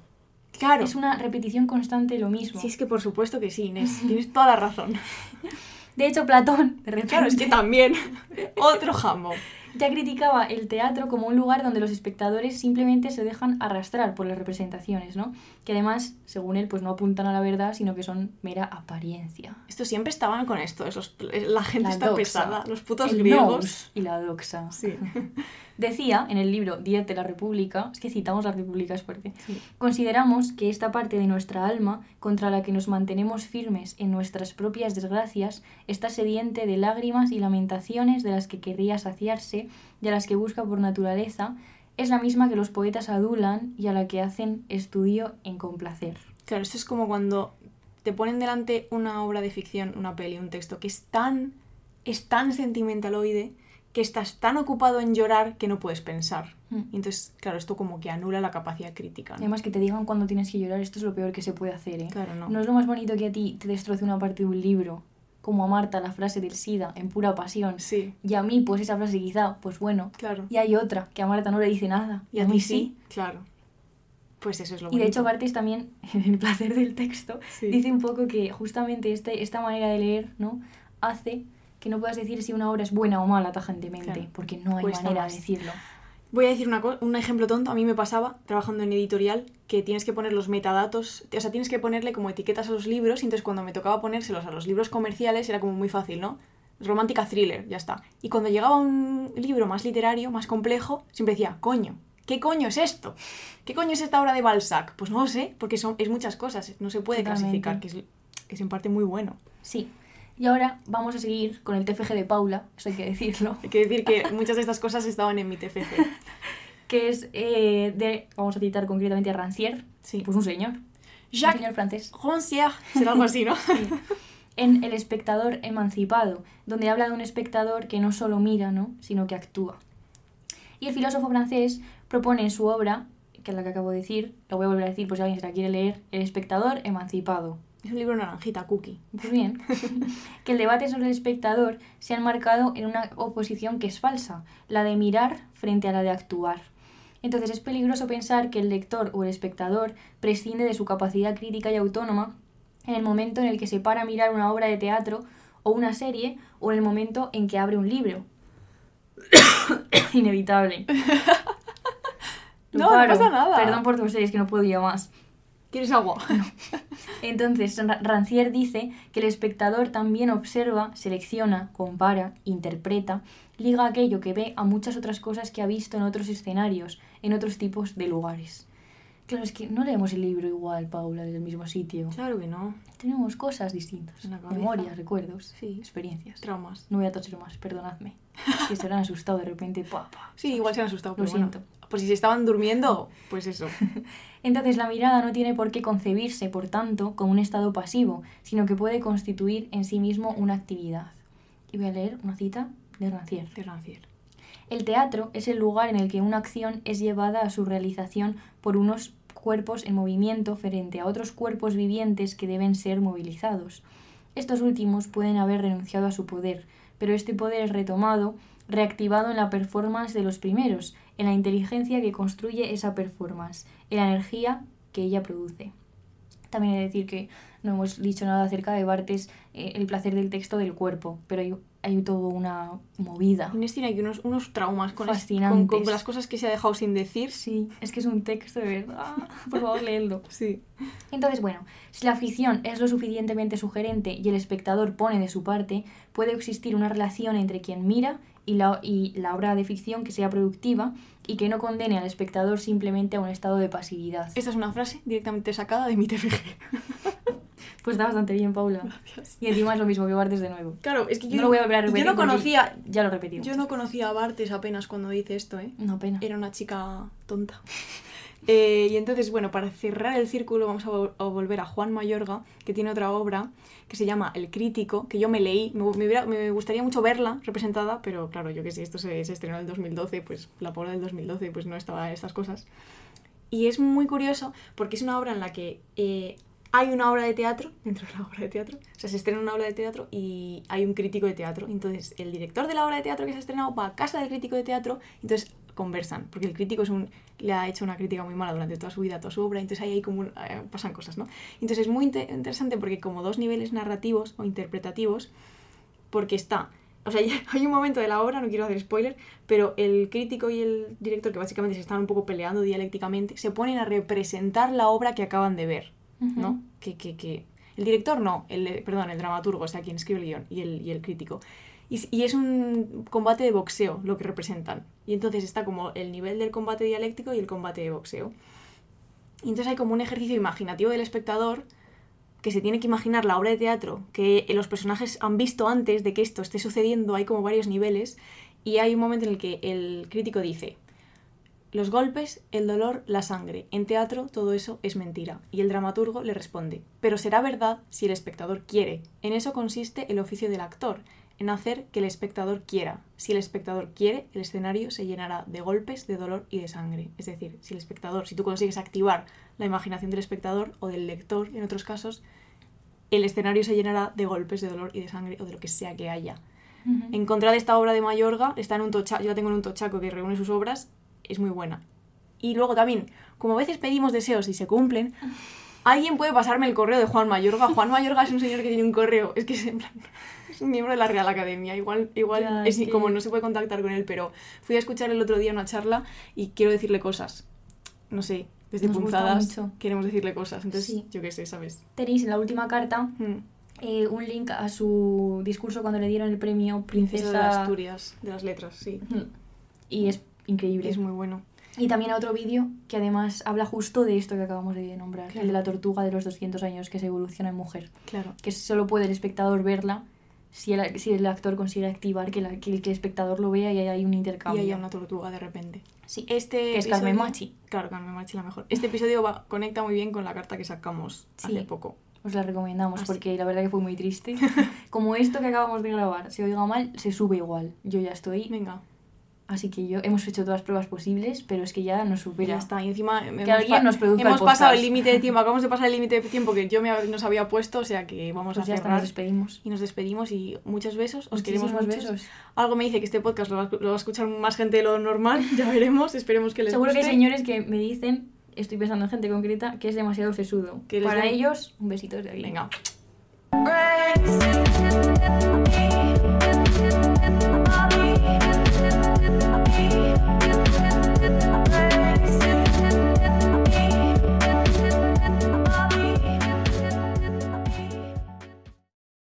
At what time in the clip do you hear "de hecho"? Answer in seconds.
5.95-6.25, 74.99-75.23